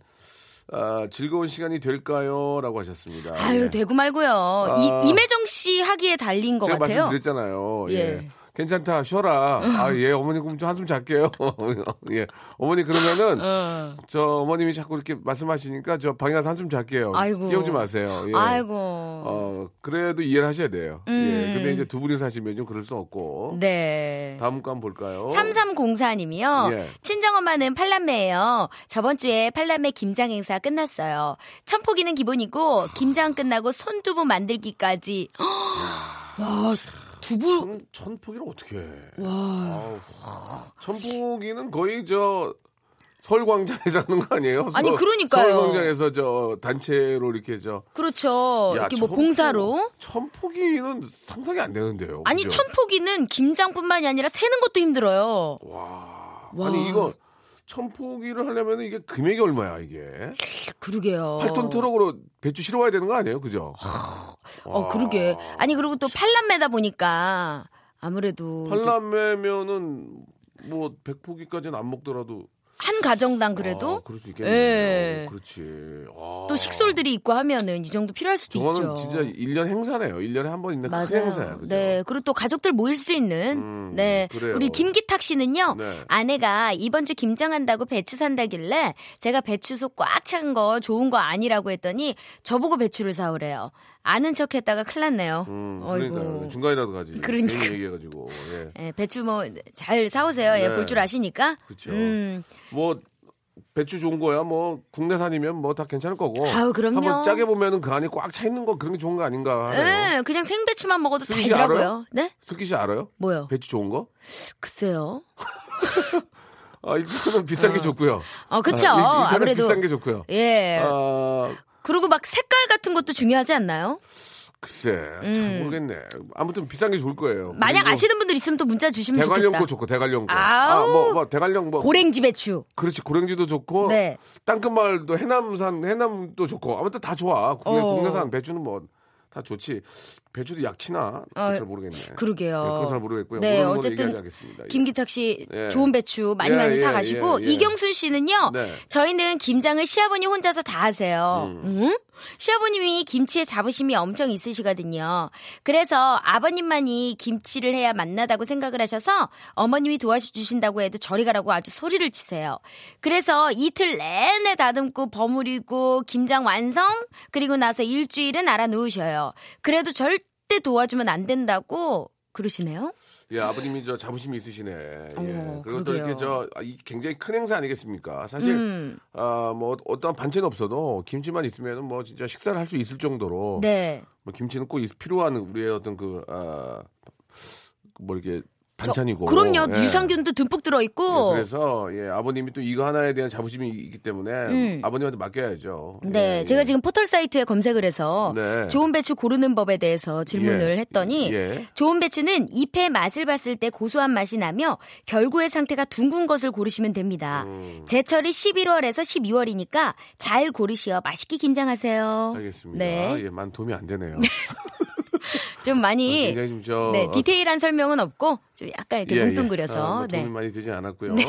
아, 0.71 1.07
즐거운 1.11 1.49
시간이 1.49 1.79
될까요?라고 1.81 2.79
하셨습니다. 2.79 3.33
아유, 3.35 3.63
예. 3.65 3.69
되고 3.69 3.93
말고요. 3.93 4.75
이, 4.77 5.09
임혜정 5.09 5.45
씨 5.45 5.81
하기에 5.81 6.15
달린 6.15 6.59
것 6.59 6.67
제가 6.67 6.77
같아요. 6.77 7.01
말씀드렸잖아요. 7.03 7.87
예. 7.89 7.95
예. 7.95 8.29
괜찮다, 8.53 9.03
쉬어라. 9.03 9.61
아, 9.63 9.93
예, 9.95 10.11
어머니 10.11 10.39
그럼 10.41 10.57
좀 10.57 10.67
한숨 10.67 10.85
잘게요. 10.85 11.31
예. 12.11 12.27
어머니 12.57 12.83
그러면은, 12.83 13.39
어. 13.41 13.95
저 14.07 14.21
어머님이 14.21 14.73
자꾸 14.73 14.95
이렇게 14.95 15.15
말씀하시니까 15.15 15.97
저 15.97 16.13
방에 16.17 16.33
가서 16.33 16.49
한숨 16.49 16.69
잘게요. 16.69 17.13
아이고. 17.15 17.47
깨우지 17.49 17.71
마세요. 17.71 18.25
예. 18.27 18.31
아이고. 18.35 18.73
어, 18.73 19.69
그래도 19.81 20.21
이해를 20.21 20.47
하셔야 20.47 20.67
돼요. 20.67 21.01
음. 21.07 21.13
예. 21.13 21.53
근데 21.53 21.73
이제 21.73 21.85
두 21.85 21.99
분이 22.01 22.17
사시면 22.17 22.57
좀 22.57 22.65
그럴 22.65 22.83
수 22.83 22.95
없고. 22.95 23.57
네. 23.59 24.35
다음 24.39 24.61
거 24.61 24.71
한번 24.71 24.81
볼까요? 24.93 25.27
3304님이요. 25.33 26.73
예. 26.73 26.89
친정엄마는 27.01 27.73
팔남매예요. 27.75 28.69
저번 28.87 29.15
주에 29.17 29.49
팔남매 29.51 29.91
김장 29.91 30.29
행사 30.31 30.59
끝났어요. 30.59 31.37
천포기는 31.65 32.15
기본이고 32.15 32.85
김장 32.95 33.33
끝나고 33.33 33.71
손두부 33.71 34.25
만들기까지. 34.25 35.29
와, 36.39 36.75
두부. 37.21 37.47
천, 37.47 37.81
천포기를 37.91 38.45
어떻게 38.49 38.77
해? 38.77 38.85
와. 39.17 39.29
아우, 39.31 39.99
천포기는 40.81 41.71
거의 41.71 42.05
저 42.05 42.53
서울광장에서 43.21 43.99
하는 44.07 44.19
거 44.19 44.35
아니에요? 44.35 44.71
아니, 44.73 44.89
서- 44.89 44.95
그러니까요. 44.95 45.53
서울광장에서 45.53 46.11
저 46.11 46.57
단체로 46.59 47.31
이렇게 47.31 47.59
저 47.59 47.83
그렇죠. 47.93 48.73
야, 48.77 48.87
이렇게 48.87 48.97
뭐 48.97 49.09
천포- 49.09 49.15
봉사로. 49.15 49.91
천포기는 49.99 51.03
상상이 51.07 51.59
안 51.59 51.71
되는데요. 51.71 52.23
아니, 52.25 52.43
그죠? 52.43 52.57
천포기는 52.57 53.27
김장뿐만이 53.27 54.07
아니라 54.07 54.27
세는 54.29 54.59
것도 54.61 54.79
힘들어요. 54.79 55.57
와. 55.61 56.49
와. 56.53 56.67
아니 56.67 56.89
이거 56.89 57.13
천포기를 57.71 58.45
하려면 58.47 58.81
이게 58.81 58.99
금액이 58.99 59.39
얼마야 59.39 59.79
이게? 59.79 60.33
그러게요. 60.79 61.39
8톤 61.41 61.69
트럭으로 61.69 62.15
배추 62.41 62.61
실어 62.61 62.79
와야 62.79 62.91
되는 62.91 63.07
거 63.07 63.15
아니에요, 63.15 63.39
그죠? 63.39 63.73
어, 64.65 64.89
그러게. 64.89 65.37
아니, 65.57 65.73
그리고 65.75 65.95
또 65.95 66.09
팔남매다 66.13 66.67
보니까 66.67 67.65
아무래도 68.01 68.67
팔남매면은 68.69 70.25
뭐 70.65 70.93
백포기까지는 71.03 71.77
안 71.77 71.89
먹더라도 71.89 72.47
한 72.83 72.99
가정당 73.01 73.53
그래도 73.55 73.97
아, 73.97 73.99
그럴 74.03 74.19
수 74.19 74.29
있겠네요. 74.29 74.55
예. 74.55 75.25
그렇지. 75.29 75.61
아. 76.17 76.47
또 76.49 76.55
식솔들이 76.55 77.13
있고 77.13 77.33
하면은 77.33 77.85
이 77.85 77.89
정도 77.89 78.11
필요할 78.13 78.37
수도 78.37 78.59
저거는 78.59 78.91
있죠. 78.91 78.95
진짜 78.95 79.17
1년 79.21 79.67
행사네요. 79.67 80.15
1년에 80.17 80.45
한 80.45 80.61
번 80.61 80.73
있는 80.73 80.89
큰 80.89 80.97
맞아요. 80.97 81.25
행사야. 81.25 81.55
그죠? 81.57 81.67
네. 81.67 82.03
그리고 82.07 82.21
또 82.23 82.33
가족들 82.33 82.71
모일 82.71 82.95
수 82.97 83.13
있는. 83.13 83.57
음, 83.57 83.93
네. 83.95 84.27
그래요. 84.31 84.55
우리 84.55 84.69
김기탁 84.69 85.21
씨는요. 85.21 85.75
네. 85.77 85.99
아내가 86.07 86.71
이번 86.73 87.05
주 87.05 87.13
김장한다고 87.13 87.85
배추 87.85 88.15
산다길래 88.15 88.93
제가 89.19 89.41
배추소 89.41 89.89
꽉찬 89.89 90.53
거 90.53 90.79
좋은 90.79 91.09
거 91.09 91.17
아니라고 91.17 91.71
했더니 91.71 92.15
저보고 92.43 92.77
배추를 92.77 93.13
사오래요. 93.13 93.71
아는 94.03 94.33
척 94.33 94.55
했다가 94.55 94.83
큰일 94.83 95.01
났네요. 95.11 95.45
음. 95.47 95.81
그러니까 95.83 96.49
중간이라도 96.49 96.91
가지. 96.91 97.13
그러니까. 97.21 97.63
얘기해가지고. 97.65 98.29
예. 98.53 98.69
예, 98.87 98.91
배추 98.93 99.23
뭐 99.23 99.43
잘 99.73 100.09
사오세요. 100.09 100.53
예, 100.57 100.67
네. 100.69 100.75
볼줄 100.75 100.97
아시니까. 100.99 101.55
그쵸. 101.67 101.91
음. 101.91 102.43
뭐 102.71 102.99
배추 103.75 103.99
좋은 103.99 104.19
거야. 104.19 104.41
뭐 104.43 104.81
국내산이면 104.91 105.55
뭐 105.55 105.73
다 105.73 105.85
괜찮을 105.85 106.17
거고. 106.17 106.49
아유, 106.49 106.73
그럼요. 106.73 106.95
한번 106.97 107.23
짜게 107.23 107.45
보면은 107.45 107.79
그 107.79 107.91
안에 107.91 108.07
꽉 108.07 108.31
차 108.33 108.45
있는 108.47 108.65
거 108.65 108.75
그런 108.77 108.93
게 108.93 108.97
좋은 108.97 109.15
거 109.17 109.23
아닌가 109.23 109.69
하네요. 109.69 110.17
예, 110.17 110.21
그냥 110.23 110.43
생배추만 110.45 111.01
먹어도 111.03 111.25
있더라고요. 111.39 111.77
알아요? 111.77 112.05
네? 112.11 112.31
슬기 112.41 112.65
씨 112.65 112.73
알아요? 112.75 113.09
뭐요? 113.17 113.47
배추 113.49 113.69
좋은 113.69 113.89
거? 113.89 114.07
글쎄요. 114.59 115.21
아, 116.83 116.97
일단은 116.97 117.45
비싼 117.45 117.73
게 117.73 117.79
좋고요. 117.79 118.21
어, 118.49 118.61
그쵸. 118.63 118.87
아, 118.87 118.93
일- 118.93 118.97
일단은 118.99 119.35
아무래도. 119.35 119.61
비싼 119.63 119.81
게 119.81 119.87
좋고요. 119.87 120.25
예. 120.31 120.79
아, 120.83 121.53
그리고 121.81 122.07
막 122.07 122.25
색깔 122.25 122.67
같은 122.67 122.93
것도 122.93 123.13
중요하지 123.13 123.53
않나요? 123.53 123.99
글쎄, 124.59 125.01
잘 125.23 125.57
모르겠네. 125.57 125.95
아무튼 126.35 126.67
비싼 126.67 126.91
게 126.91 126.99
좋을 126.99 127.15
거예요. 127.15 127.49
음. 127.49 127.59
만약 127.59 127.87
아시는 127.87 128.19
분들 128.19 128.35
있으면 128.35 128.57
또 128.57 128.65
문자 128.65 128.91
주시면 128.91 129.19
대관령 129.19 129.45
좋겠다. 129.45 129.59
거 129.59 129.65
좋고 129.65 129.85
대관령 129.87 130.27
거. 130.27 130.33
아우. 130.35 130.83
아, 130.83 130.91
뭐, 130.91 131.13
뭐 131.13 131.29
대관령 131.29 131.71
뭐 131.71 131.81
고랭지 131.81 132.21
배추. 132.21 132.63
그렇지 132.75 133.01
고랭지도 133.01 133.47
좋고 133.47 133.87
네. 133.87 134.17
땅끝마을도 134.45 135.17
해남산 135.17 135.83
해남도 135.83 136.45
좋고 136.45 136.77
아무튼 136.77 137.01
다 137.01 137.15
좋아. 137.15 137.55
국내, 137.57 137.81
어. 137.81 137.95
국내산 137.95 138.29
배추는 138.29 138.61
뭐 138.61 138.83
다 139.33 139.41
좋지. 139.41 139.81
배추도 140.33 140.63
약치나 140.63 141.23
어, 141.35 141.53
잘 141.53 141.61
모르겠네. 141.61 142.15
그러게요. 142.15 142.63
네, 142.63 142.69
그건 142.69 142.87
잘 142.87 142.99
모르겠고요. 142.99 143.39
네, 143.41 143.63
어쨌든. 143.63 144.23
예. 144.25 144.67
김기탁 144.67 145.09
씨 145.09 145.45
예. 145.53 145.69
좋은 145.69 145.91
배추 145.91 146.35
많이 146.37 146.51
예, 146.51 146.55
많이 146.55 146.75
예, 146.75 146.79
사가시고 146.81 147.41
예, 147.41 147.47
예. 147.47 147.51
이경순 147.51 147.93
씨는요. 147.93 148.51
네. 148.53 148.71
저희는 148.89 149.37
김장을 149.39 149.85
시아버님 149.85 150.29
혼자서 150.29 150.61
다 150.61 150.83
하세요. 150.83 151.45
응? 151.47 151.97
시아버님이 152.37 153.03
김치에 153.03 153.45
자부심이 153.45 153.95
엄청 153.95 154.31
있으시거든요. 154.31 155.29
그래서 155.63 156.19
아버님만이 156.23 157.15
김치를 157.17 157.73
해야 157.73 157.93
맛나다고 157.93 158.45
생각을 158.45 158.81
하셔서 158.81 159.29
어머님이 159.53 159.97
도와주신다고 159.97 160.81
해도 160.81 160.97
저리 160.97 161.25
가라고 161.25 161.51
아주 161.51 161.71
소리를 161.71 162.09
치세요. 162.11 162.59
그래서 162.99 163.51
이틀 163.51 163.97
내내 163.97 164.55
다듬고 164.55 165.09
버무리고 165.09 166.01
김장 166.01 166.45
완성 166.45 166.85
그리고 167.31 167.57
나서 167.57 167.83
일주일은 167.83 168.47
알아 168.47 168.67
놓으셔요. 168.67 169.20
그래도 169.61 169.91
절대 169.91 170.59
도와주면 170.63 171.07
안 171.09 171.25
된다고 171.25 172.11
그러시네요. 172.33 172.93
예, 173.31 173.39
아버님이 173.39 173.83
저 173.83 173.97
자부심이 173.97 174.37
있으시네. 174.37 174.71
예. 174.71 175.09
어, 175.17 175.61
그리고 175.63 175.83
또 175.83 175.91
그러게요. 175.93 175.95
이렇게 176.07 176.15
저 176.17 176.47
아, 176.55 176.61
이 176.61 176.77
굉장히 176.85 177.17
큰 177.17 177.35
행사 177.35 177.55
아니겠습니까? 177.57 178.27
사실 178.27 178.53
음. 178.53 178.99
아, 179.13 179.53
뭐 179.55 179.75
어떠한 179.85 180.15
반찬 180.15 180.43
없어도 180.45 181.03
김치만 181.05 181.43
있으면 181.45 181.83
뭐 181.85 182.03
진짜 182.03 182.27
식사를 182.27 182.57
할 182.57 182.65
수 182.67 182.77
있을 182.77 182.97
정도로 182.97 183.59
네. 183.61 184.03
뭐 184.23 184.33
김치는 184.33 184.67
꼭 184.67 184.79
있- 184.79 184.97
필요한 184.97 185.35
우리의 185.35 185.69
어떤 185.71 185.95
그 185.97 186.23
아, 186.29 186.83
뭐 187.99 188.17
이렇게 188.17 188.41
반찬이고. 188.85 189.25
그럼요. 189.25 189.73
예. 189.75 189.79
유산균도 189.81 190.33
듬뿍 190.33 190.63
들어 190.63 190.81
있고. 190.81 191.31
예, 191.31 191.35
그래서 191.35 191.89
예, 191.93 192.09
아버님이 192.09 192.51
또 192.53 192.61
이거 192.61 192.85
하나에 192.85 193.13
대한 193.13 193.29
자부심이 193.29 193.69
있기 193.69 193.97
때문에 193.99 194.31
음. 194.31 194.79
아버님한테 194.83 195.17
맡겨야죠. 195.17 196.01
네, 196.03 196.39
예, 196.39 196.45
제가 196.45 196.61
예. 196.61 196.65
지금 196.65 196.81
포털 196.81 197.05
사이트에 197.07 197.43
검색을 197.43 197.85
해서 197.85 198.33
네. 198.35 198.67
좋은 198.67 198.91
배추 198.91 199.15
고르는 199.15 199.55
법에 199.55 199.77
대해서 199.77 200.23
질문을 200.23 200.77
예. 200.77 200.77
했더니 200.81 201.33
예. 201.33 201.65
좋은 201.73 201.99
배추는 201.99 202.49
잎의 202.51 202.89
맛을 202.89 203.25
봤을 203.25 203.55
때 203.55 203.69
고소한 203.69 204.11
맛이 204.11 204.37
나며 204.37 204.77
결구의 205.05 205.49
상태가 205.49 205.85
둥근 205.85 206.27
것을 206.27 206.51
고르시면 206.51 206.93
됩니다. 206.93 207.43
음. 207.47 207.83
제철이 207.85 208.29
11월에서 208.29 209.01
12월이니까 209.01 209.93
잘 210.17 210.51
고르시어 210.51 211.01
맛있게 211.03 211.37
김장하세요. 211.37 212.33
알겠습니다. 212.35 212.85
네, 212.85 213.23
예, 213.23 213.29
만 213.29 213.51
도움이 213.51 213.73
안 213.73 213.85
되네요. 213.87 214.17
좀 215.65 215.79
많이 215.79 216.33
굉장히 216.33 216.49
좀 216.49 216.63
저, 216.63 216.89
네, 216.93 217.09
디테일한 217.13 217.59
설명은 217.59 217.99
없고 217.99 218.39
좀 218.55 218.69
약간 218.77 218.99
이렇게 218.99 219.15
예, 219.15 219.21
예. 219.21 219.25
뭉뚱그려서 219.25 219.83
아, 219.83 219.97
뭐 219.97 220.07
네. 220.07 220.23
많이 220.25 220.51
되지 220.51 220.71
않았고요. 220.71 221.15
예. 221.19 221.27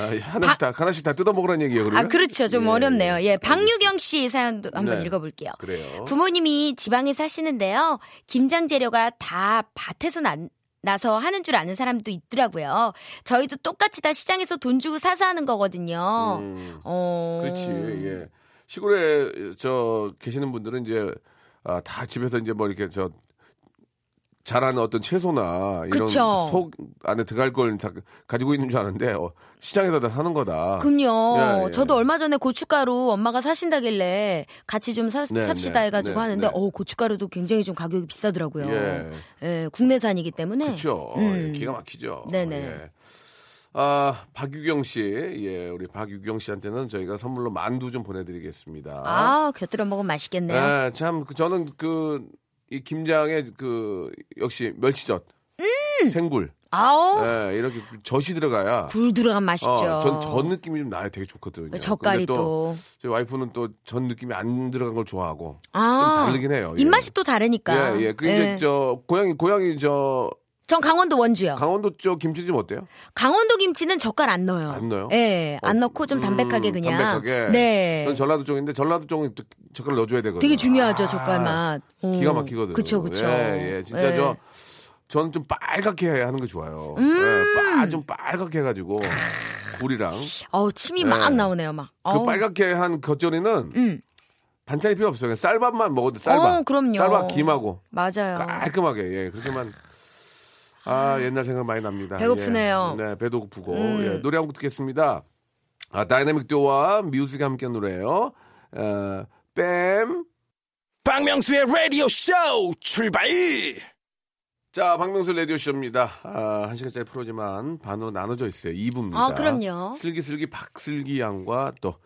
아, 0.00 0.30
하나씩 0.30 0.58
다, 0.58 0.72
하나씩 0.74 1.04
다 1.04 1.12
뜯어먹으라는 1.12 1.64
얘기예요, 1.66 1.84
그러면? 1.84 2.04
아, 2.04 2.08
그렇죠. 2.08 2.48
좀 2.48 2.64
예, 2.64 2.68
어렵네요. 2.68 3.14
예, 3.20 3.24
예. 3.24 3.36
박유경 3.36 3.98
씨 3.98 4.28
사연도 4.28 4.70
한번 4.74 4.98
네. 4.98 5.06
읽어볼게요. 5.06 5.52
그래요. 5.58 6.04
부모님이 6.04 6.74
지방에 6.76 7.12
사시는데요. 7.14 7.98
김장 8.26 8.68
재료가 8.68 9.10
다 9.18 9.68
밭에서 9.74 10.20
난, 10.20 10.48
나서 10.82 11.16
하는 11.18 11.42
줄 11.42 11.56
아는 11.56 11.74
사람도 11.74 12.10
있더라고요. 12.10 12.92
저희도 13.24 13.56
똑같이 13.62 14.02
다 14.02 14.12
시장에서 14.12 14.56
돈 14.56 14.78
주고 14.78 14.98
사서 14.98 15.24
하는 15.24 15.46
거거든요. 15.46 16.38
음. 16.40 16.80
어. 16.84 17.40
그렇지. 17.42 17.62
예. 18.06 18.28
시골에 18.66 19.54
저 19.56 20.12
계시는 20.18 20.52
분들은 20.52 20.84
이제 20.84 21.10
아, 21.64 21.80
다 21.80 22.06
집에서 22.06 22.38
이제 22.38 22.52
뭐 22.52 22.66
이렇게 22.68 22.88
저 22.88 23.10
자라는 24.44 24.82
어떤 24.82 25.00
채소나 25.00 25.84
이런 25.86 26.04
그쵸. 26.04 26.48
속 26.50 26.72
안에 27.02 27.24
들어갈 27.24 27.50
걸 27.54 27.78
다 27.78 27.90
가지고 28.26 28.52
있는 28.52 28.68
줄 28.68 28.78
아는데 28.78 29.10
어, 29.14 29.32
시장에서 29.60 30.00
다 30.00 30.10
사는 30.10 30.34
거다. 30.34 30.80
그럼요. 30.82 31.38
예, 31.62 31.66
예. 31.66 31.70
저도 31.70 31.94
얼마 31.94 32.18
전에 32.18 32.36
고춧가루 32.36 33.10
엄마가 33.12 33.40
사신다길래 33.40 34.44
같이 34.66 34.92
좀 34.92 35.08
사, 35.08 35.24
네, 35.24 35.40
삽시다 35.40 35.80
네, 35.80 35.86
해가지고 35.86 36.16
네, 36.16 36.20
하는데 36.20 36.46
네. 36.46 36.52
어 36.54 36.68
고춧가루도 36.68 37.28
굉장히 37.28 37.64
좀 37.64 37.74
가격이 37.74 38.06
비싸더라고요. 38.06 38.68
예. 38.70 39.10
예, 39.42 39.68
국내산이기 39.72 40.30
때문에. 40.32 40.66
그렇죠. 40.66 41.14
음. 41.16 41.52
기가 41.52 41.72
막히죠. 41.72 42.26
네네. 42.30 42.90
예. 43.76 43.80
아, 43.80 44.24
박유경 44.32 44.84
씨, 44.84 45.00
예, 45.02 45.68
우리 45.68 45.86
박유경 45.86 46.38
씨한테는 46.38 46.88
저희가 46.88 47.16
선물로 47.18 47.50
만두 47.50 47.90
좀 47.90 48.02
보내드리겠습니다. 48.04 49.02
아, 49.04 49.52
곁들여 49.56 49.84
먹으면 49.84 50.06
맛있겠네요. 50.06 50.56
예, 50.56 50.90
참, 50.94 51.24
그 51.24 51.34
저는 51.34 51.68
그, 51.76 52.24
이 52.70 52.80
김장에 52.80 53.44
그, 53.56 54.10
역시 54.38 54.72
멸치젓, 54.76 55.24
음! 55.60 56.08
생굴, 56.08 56.52
아우, 56.70 57.24
예, 57.24 57.56
이렇게 57.56 57.80
젖이 58.02 58.34
들어가야. 58.38 58.86
굴 58.88 59.12
들어간 59.12 59.42
맛있죠. 59.44 59.70
어, 59.72 60.00
전전 60.00 60.48
느낌이 60.48 60.80
좀 60.80 60.88
나야 60.88 61.08
되게 61.08 61.24
좋거든요. 61.26 61.76
젓갈이 61.78 62.26
근데 62.26 62.32
또. 62.40 62.76
저희 63.00 63.12
와이프는 63.12 63.50
또 63.50 63.68
전 63.84 64.04
느낌이 64.08 64.34
안 64.34 64.70
들어간 64.72 64.94
걸 64.94 65.04
좋아하고 65.04 65.60
아, 65.72 66.14
좀 66.16 66.26
다르긴 66.26 66.50
해요. 66.52 66.74
예. 66.76 66.82
입맛이 66.82 67.12
또 67.12 67.22
다르니까. 67.22 67.96
예, 67.96 68.00
예. 68.06 68.12
그 68.12 68.24
이제 68.24 68.52
예. 68.54 68.56
저 68.58 69.00
고양이 69.06 69.34
고양이 69.34 69.78
저 69.78 70.30
전 70.66 70.80
강원도 70.80 71.18
원주요. 71.18 71.56
강원도 71.56 71.90
쪽 71.98 72.18
김치 72.18 72.46
좀 72.46 72.56
어때요? 72.56 72.86
강원도 73.14 73.56
김치는 73.58 73.98
젓갈 73.98 74.30
안 74.30 74.46
넣어요. 74.46 74.70
안 74.70 74.88
넣어요? 74.88 75.08
예, 75.12 75.58
안 75.62 75.76
어, 75.76 75.80
넣고 75.80 76.06
좀 76.06 76.20
담백하게 76.20 76.68
음, 76.70 76.72
그냥. 76.72 76.92
담백하게. 76.98 77.52
네. 77.52 78.04
전 78.06 78.14
전라도 78.14 78.44
쪽인데 78.44 78.72
전라도 78.72 79.06
쪽은 79.06 79.34
또 79.34 79.44
젓갈 79.74 79.94
넣어줘야 79.94 80.22
되거든요. 80.22 80.40
되게 80.40 80.56
중요하죠, 80.56 81.04
아, 81.04 81.06
젓갈 81.06 81.40
맛. 81.42 81.80
오. 82.00 82.12
기가 82.12 82.32
막히거든요. 82.32 82.74
그쵸, 82.74 83.02
그쵸. 83.02 83.26
예, 83.26 83.76
예. 83.76 83.82
진짜 83.82 84.10
예. 84.10 84.16
저 84.16 84.36
저는 85.08 85.32
좀 85.32 85.44
빨갛게 85.46 86.22
하는 86.22 86.40
거 86.40 86.46
좋아요. 86.46 86.94
음. 86.96 87.14
예, 87.14 87.76
빠, 87.76 87.88
좀 87.88 88.02
빨갛게 88.04 88.60
해가지고 88.60 89.00
굴이랑 89.80 90.14
어우, 90.52 90.72
침이 90.72 91.00
예. 91.00 91.04
막 91.04 91.30
나오네요, 91.34 91.74
막. 91.74 91.88
그 92.02 92.10
어우. 92.10 92.24
빨갛게 92.24 92.72
한 92.72 93.02
겉절이는 93.02 93.72
음. 93.76 94.00
반찬이 94.64 94.94
필요 94.94 95.08
없어요. 95.08 95.28
그냥 95.28 95.36
쌀밥만 95.36 95.94
먹어도 95.94 96.18
쌀밥. 96.18 96.60
어, 96.60 96.62
그럼요. 96.62 96.94
쌀밥 96.94 97.28
김하고 97.28 97.80
맞아요. 97.90 98.38
깔끔하게 98.38 99.02
예 99.12 99.30
그렇게만 99.30 99.70
아 100.84 101.20
옛날 101.20 101.44
생각 101.44 101.64
많이 101.66 101.82
납니다. 101.82 102.16
배고프네요. 102.18 102.96
예. 102.98 103.02
네 103.02 103.14
배도 103.16 103.40
고프고 103.40 103.72
음. 103.74 104.02
예, 104.04 104.20
노래 104.22 104.36
한 104.38 104.46
곡 104.46 104.52
듣겠습니다. 104.54 105.22
아 105.90 106.04
다이나믹 106.06 106.46
듀오와 106.48 107.02
뮤직이 107.02 107.42
함께 107.42 107.68
노래요. 107.68 108.32
어, 108.72 109.24
뺨. 109.54 110.24
박명수의 111.04 111.66
라디오 111.66 112.08
쇼 112.08 112.32
출발! 112.80 113.28
자, 114.72 114.96
박명수 114.96 115.32
라디오쇼입니다. 115.34 116.10
아, 116.24 116.66
한 116.68 116.74
시간짜리 116.76 117.04
프로지만 117.04 117.78
반으로 117.78 118.10
나눠져 118.10 118.48
있어요. 118.48 118.72
2부입니다. 118.72 119.14
아, 119.14 119.32
그럼요. 119.34 119.92
슬기슬기 119.92 120.46
박슬기 120.50 121.20
양과 121.20 121.74
또 121.80 121.90
아, 121.90 121.96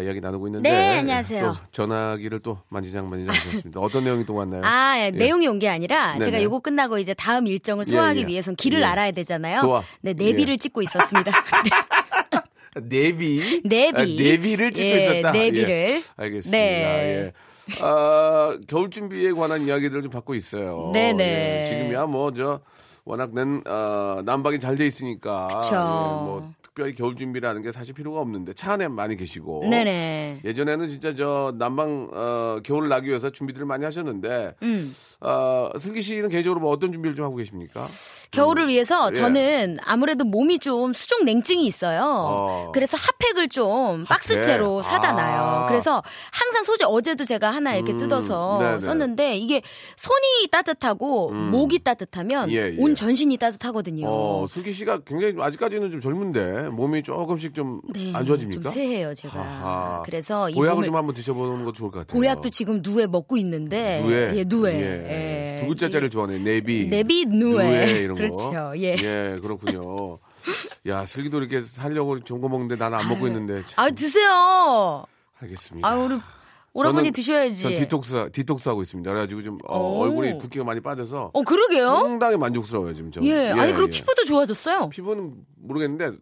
이야기 0.00 0.20
나누고 0.22 0.46
있는데. 0.48 0.70
네, 0.70 0.98
안녕하세요. 1.00 1.42
또 1.42 1.54
전화기를 1.70 2.40
또 2.40 2.58
만지작 2.70 3.06
만지작 3.10 3.34
하셨습니다. 3.34 3.78
어떤 3.80 4.04
내용이 4.04 4.24
또 4.24 4.34
왔나요? 4.34 4.62
아, 4.64 4.94
예. 4.98 5.10
내용이 5.10 5.46
온 5.48 5.58
게 5.58 5.68
아니라 5.68 6.14
네네. 6.14 6.24
제가 6.24 6.42
요거 6.42 6.60
끝나고 6.60 6.98
이제 6.98 7.12
다음 7.12 7.46
일정을 7.46 7.84
소화하기 7.84 8.20
예, 8.20 8.22
예. 8.22 8.26
위해선 8.26 8.56
길을 8.56 8.80
예. 8.80 8.84
알아야 8.84 9.12
되잖아요. 9.12 9.60
소화. 9.60 9.82
네, 10.00 10.14
내비를 10.14 10.54
예. 10.54 10.56
찍고 10.56 10.80
있었습니다. 10.82 11.30
내비. 12.82 13.60
내비. 13.64 13.96
아, 14.00 14.04
내비를 14.04 14.72
찍고 14.72 14.88
예, 14.88 15.02
있었다. 15.02 15.32
내비를. 15.32 15.68
예, 15.70 16.02
알겠습니다. 16.16 16.56
네. 16.56 17.24
예. 17.26 17.32
아, 17.82 18.56
겨울 18.66 18.90
준비에 18.90 19.30
관한 19.32 19.66
이야기들을 19.66 20.02
좀 20.02 20.10
받고 20.10 20.34
있어요. 20.34 20.90
네네. 20.94 21.24
예, 21.24 21.66
지금이야 21.68 22.06
뭐저 22.06 22.60
워낙 23.04 23.34
난 23.34 23.62
어, 23.66 24.20
난방이 24.24 24.60
잘 24.60 24.76
돼 24.76 24.86
있으니까. 24.86 25.48
예, 25.52 26.24
뭐 26.24 26.52
특별히 26.62 26.94
겨울 26.94 27.16
준비라는 27.16 27.62
게 27.62 27.70
사실 27.72 27.92
필요가 27.94 28.20
없는데 28.20 28.54
차 28.54 28.72
안에 28.74 28.88
많이 28.88 29.14
계시고 29.16 29.68
네네. 29.68 30.40
예전에는 30.44 30.88
진짜 30.88 31.14
저 31.14 31.52
난방 31.58 32.08
어, 32.12 32.60
겨울 32.64 32.88
나기 32.88 33.08
위해서 33.08 33.30
준비들을 33.30 33.66
많이 33.66 33.84
하셨는데 33.84 34.54
음. 34.62 34.94
어, 35.20 35.70
슬기 35.78 36.00
씨는 36.00 36.28
개인적으로 36.30 36.60
뭐 36.60 36.70
어떤 36.70 36.92
준비를 36.92 37.14
좀 37.14 37.24
하고 37.26 37.36
계십니까? 37.36 37.84
겨울을 38.32 38.68
위해서 38.68 39.10
예. 39.10 39.12
저는 39.14 39.78
아무래도 39.84 40.24
몸이 40.24 40.58
좀 40.58 40.92
수족 40.92 41.24
냉증이 41.24 41.66
있어요. 41.66 42.02
어. 42.04 42.70
그래서 42.72 42.96
핫팩을 42.96 43.48
좀 43.48 44.04
박스채로 44.04 44.80
핫팩? 44.80 44.90
사다 44.90 45.10
아. 45.10 45.12
놔요. 45.12 45.66
그래서 45.68 46.02
항상 46.32 46.64
소재 46.64 46.84
어제도 46.86 47.24
제가 47.24 47.50
하나 47.50 47.74
이렇게 47.74 47.92
음, 47.92 47.98
뜯어서 47.98 48.58
네네. 48.60 48.80
썼는데 48.80 49.36
이게 49.36 49.62
손이 49.96 50.48
따뜻하고 50.50 51.30
목이 51.30 51.80
따뜻하면 51.80 52.50
예, 52.50 52.72
예. 52.72 52.76
온 52.78 52.94
전신이 52.94 53.36
따뜻하거든요. 53.36 54.06
어, 54.08 54.46
슬기 54.48 54.72
씨가 54.72 55.00
굉장히 55.04 55.34
아직까지는 55.38 55.90
좀 55.90 56.00
젊은데 56.00 56.68
몸이 56.70 57.02
조금씩 57.02 57.54
좀안 57.54 57.80
네, 57.92 58.12
좋아집니까? 58.24 58.62
좀 58.62 58.72
쇠해요, 58.72 59.14
제가. 59.14 59.38
아하. 59.38 60.02
그래서 60.04 60.48
이 60.48 60.54
보약을 60.54 60.84
좀 60.86 60.96
한번 60.96 61.14
드셔보는 61.14 61.64
것도 61.64 61.72
좋을 61.74 61.90
것 61.90 62.00
같아요. 62.00 62.18
보약도 62.18 62.48
지금 62.50 62.80
누에 62.82 63.06
먹고 63.06 63.36
있는데 63.36 64.00
누에. 64.00 64.32
예, 64.36 64.44
누에. 64.46 64.72
예. 64.80 65.51
예. 65.62 65.66
두 65.66 65.68
글자짜리를 65.68 66.10
좋아하네. 66.10 66.38
네비. 66.38 66.88
네비 66.88 67.26
누에. 67.26 68.02
이런 68.02 68.16
거. 68.16 68.22
그렇죠. 68.22 68.72
예. 68.76 68.94
예, 69.02 69.38
그렇군요. 69.40 70.18
야, 70.88 71.06
슬기도 71.06 71.38
이렇게 71.38 71.62
살려고 71.62 72.20
좋은 72.20 72.40
거 72.40 72.48
먹는데 72.48 72.76
나는 72.76 72.98
안 72.98 73.08
먹고 73.08 73.26
있는데. 73.28 73.62
참, 73.66 73.84
아, 73.84 73.90
드세요. 73.90 75.04
알겠습니다. 75.40 75.88
아, 75.88 75.96
우리 75.96 76.16
오라버니 76.74 77.10
드셔야지. 77.10 77.62
전 77.62 77.74
디톡스, 77.74 78.30
디톡스 78.32 78.68
하고 78.68 78.82
있습니다. 78.82 79.10
그래가지고 79.10 79.42
좀 79.42 79.58
어, 79.68 79.78
오. 79.78 80.00
얼굴이 80.02 80.38
붓기가 80.38 80.64
많이 80.64 80.80
빠져서 80.80 81.30
어, 81.34 81.42
그러게요. 81.42 81.86
상당히 82.02 82.36
만족스러워요, 82.36 82.94
지금. 82.94 83.10
저는. 83.10 83.28
예. 83.28 83.50
아니, 83.50 83.72
그리고 83.72 83.88
예. 83.92 83.98
피부도 83.98 84.24
좋아졌어요. 84.24 84.88
피부는 84.88 85.34
모르겠는데 85.56 86.16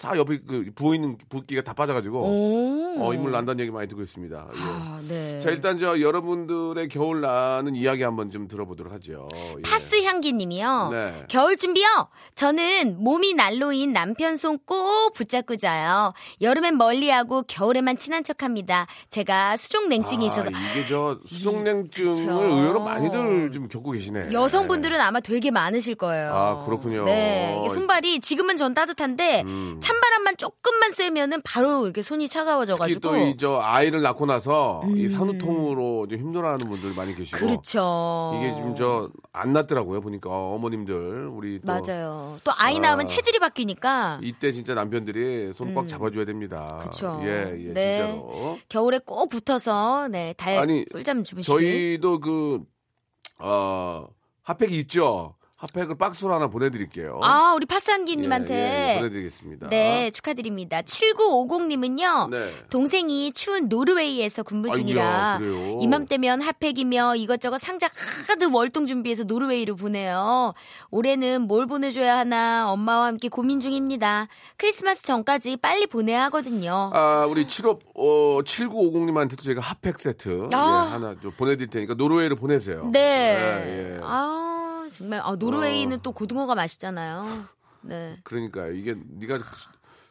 사 0.00 0.16
옆에 0.16 0.38
그 0.48 0.70
부어있는 0.74 1.18
붓기가 1.28 1.60
다 1.60 1.74
빠져가지고 1.74 2.20
오. 2.22 3.04
어, 3.04 3.12
인물 3.12 3.32
난다는 3.32 3.60
얘기 3.60 3.70
많이 3.70 3.86
듣고 3.86 4.00
있습니다. 4.00 4.48
예. 4.54 4.58
아, 4.58 4.98
네. 5.06 5.40
자 5.42 5.50
일단 5.50 5.78
저 5.78 6.00
여러분들의 6.00 6.88
겨울 6.88 7.20
나는 7.20 7.76
이야기 7.76 8.02
한번 8.02 8.30
좀 8.30 8.48
들어보도록 8.48 8.94
하죠. 8.94 9.28
예. 9.58 9.60
파스 9.62 10.02
향기 10.04 10.32
님이요. 10.32 10.88
네. 10.90 11.24
겨울 11.28 11.54
준비요. 11.58 11.86
저는 12.34 12.96
몸이 13.04 13.34
난로인 13.34 13.92
남편 13.92 14.36
손 14.38 14.58
꼭 14.64 15.12
붙잡고 15.14 15.56
자요. 15.56 16.12
여름엔 16.40 16.78
멀리하고 16.78 17.42
겨울에만 17.42 17.96
친한 17.96 18.22
척합니다. 18.24 18.86
제가 19.08 19.56
수족 19.56 19.88
냉증이 19.88 20.28
아, 20.28 20.32
있어서 20.32 20.48
이게 20.48 20.86
저 20.88 21.18
수족냉증을 21.26 22.12
그쵸. 22.12 22.30
의외로 22.30 22.80
많이들 22.82 23.50
좀 23.50 23.68
겪고 23.68 23.90
계시네. 23.90 24.32
여성분들은 24.32 24.98
아마 25.00 25.20
되게 25.20 25.50
많으실 25.50 25.96
거예요. 25.96 26.32
아, 26.32 26.64
그렇군요. 26.64 27.04
네. 27.04 27.58
이게 27.60 27.68
손발이 27.74 28.20
지금은 28.20 28.56
전 28.56 28.72
따뜻한데 28.74 29.42
음. 29.46 29.80
찬바람만 29.90 30.36
조금만 30.36 30.90
쐬면은 30.92 31.42
바로 31.42 31.84
이렇게 31.84 32.02
손이 32.02 32.28
차가워져 32.28 32.74
특히 32.74 32.94
가지고 32.94 33.00
또이 33.08 33.36
저 33.36 33.58
아이를 33.60 34.02
낳고 34.02 34.26
나서 34.26 34.82
이 34.94 35.08
산후통으로 35.08 36.06
좀 36.08 36.18
힘들어하는 36.18 36.68
분들 36.68 36.94
많이 36.94 37.14
계시고 37.14 37.36
음. 37.38 37.40
그렇죠. 37.40 38.32
이게 38.38 38.54
지금 38.54 38.74
저 38.76 39.10
안 39.32 39.52
낫더라고요 39.52 40.00
보니까 40.00 40.28
어 40.30 40.58
머님들 40.60 41.28
우리 41.28 41.60
또 41.60 41.66
맞아요. 41.66 42.36
또 42.44 42.52
아이 42.56 42.76
아. 42.78 42.80
낳으면 42.80 43.06
체질이 43.06 43.38
바뀌니까 43.38 44.18
이때 44.22 44.52
진짜 44.52 44.74
남편들이 44.74 45.52
손 45.54 45.70
꽉 45.74 45.86
잡아줘야 45.86 46.24
됩니다. 46.24 46.80
음. 46.82 46.90
그쵸. 46.90 47.20
예, 47.22 47.28
예, 47.68 47.72
네. 47.72 47.96
진짜로. 47.98 48.58
겨울에 48.68 48.98
꼭 49.04 49.28
붙어서 49.28 50.08
네, 50.08 50.34
달 50.36 50.58
아니, 50.58 50.84
꿀잠 50.86 51.22
주무시길. 51.22 51.56
저희도 51.60 52.18
그, 52.18 52.60
어, 53.38 54.08
핫팩이 54.42 54.76
있죠? 54.80 55.36
핫팩을 55.60 55.96
박스로 55.98 56.34
하나 56.34 56.46
보내드릴게요. 56.46 57.20
아, 57.22 57.52
우리 57.54 57.66
파스한기님한테. 57.66 58.54
예, 58.54 58.94
예, 58.94 58.98
보내드리겠습니다. 58.98 59.68
네, 59.68 60.10
축하드립니다. 60.10 60.80
7950님은요. 60.80 62.30
네. 62.30 62.54
동생이 62.70 63.32
추운 63.32 63.68
노르웨이에서 63.68 64.42
근무 64.42 64.70
중이라 64.70 65.36
그래요? 65.38 65.78
이맘때면 65.82 66.40
핫팩이며 66.40 67.16
이것저것 67.16 67.58
상자 67.58 67.88
하드 68.28 68.48
월동 68.50 68.86
준비해서 68.86 69.24
노르웨이로 69.24 69.76
보내요. 69.76 70.54
올해는 70.90 71.42
뭘 71.42 71.66
보내줘야 71.66 72.16
하나 72.16 72.70
엄마와 72.72 73.06
함께 73.08 73.28
고민 73.28 73.60
중입니다. 73.60 74.28
크리스마스 74.56 75.02
전까지 75.02 75.58
빨리 75.58 75.86
보내야 75.86 76.24
하거든요. 76.24 76.90
아, 76.94 77.26
우리 77.28 77.46
75, 77.46 77.78
어, 77.96 78.40
7950님한테도 78.42 79.42
저희가 79.42 79.60
핫팩 79.60 79.98
세트 79.98 80.48
아. 80.54 80.86
예, 80.88 80.92
하나 80.92 81.14
좀 81.20 81.32
보내드릴 81.32 81.68
테니까 81.68 81.94
노르웨이로 81.94 82.36
보내세요. 82.36 82.88
네. 82.90 83.00
예, 83.68 83.96
예. 83.96 84.00
아, 84.02 84.49
정말 84.96 85.20
아, 85.22 85.34
노르웨이는 85.36 85.98
어. 85.98 86.00
또 86.02 86.12
고등어가 86.12 86.54
맛있잖아요. 86.54 87.26
네. 87.82 88.18
그러니까 88.24 88.66
이게 88.68 88.94
네가 89.18 89.38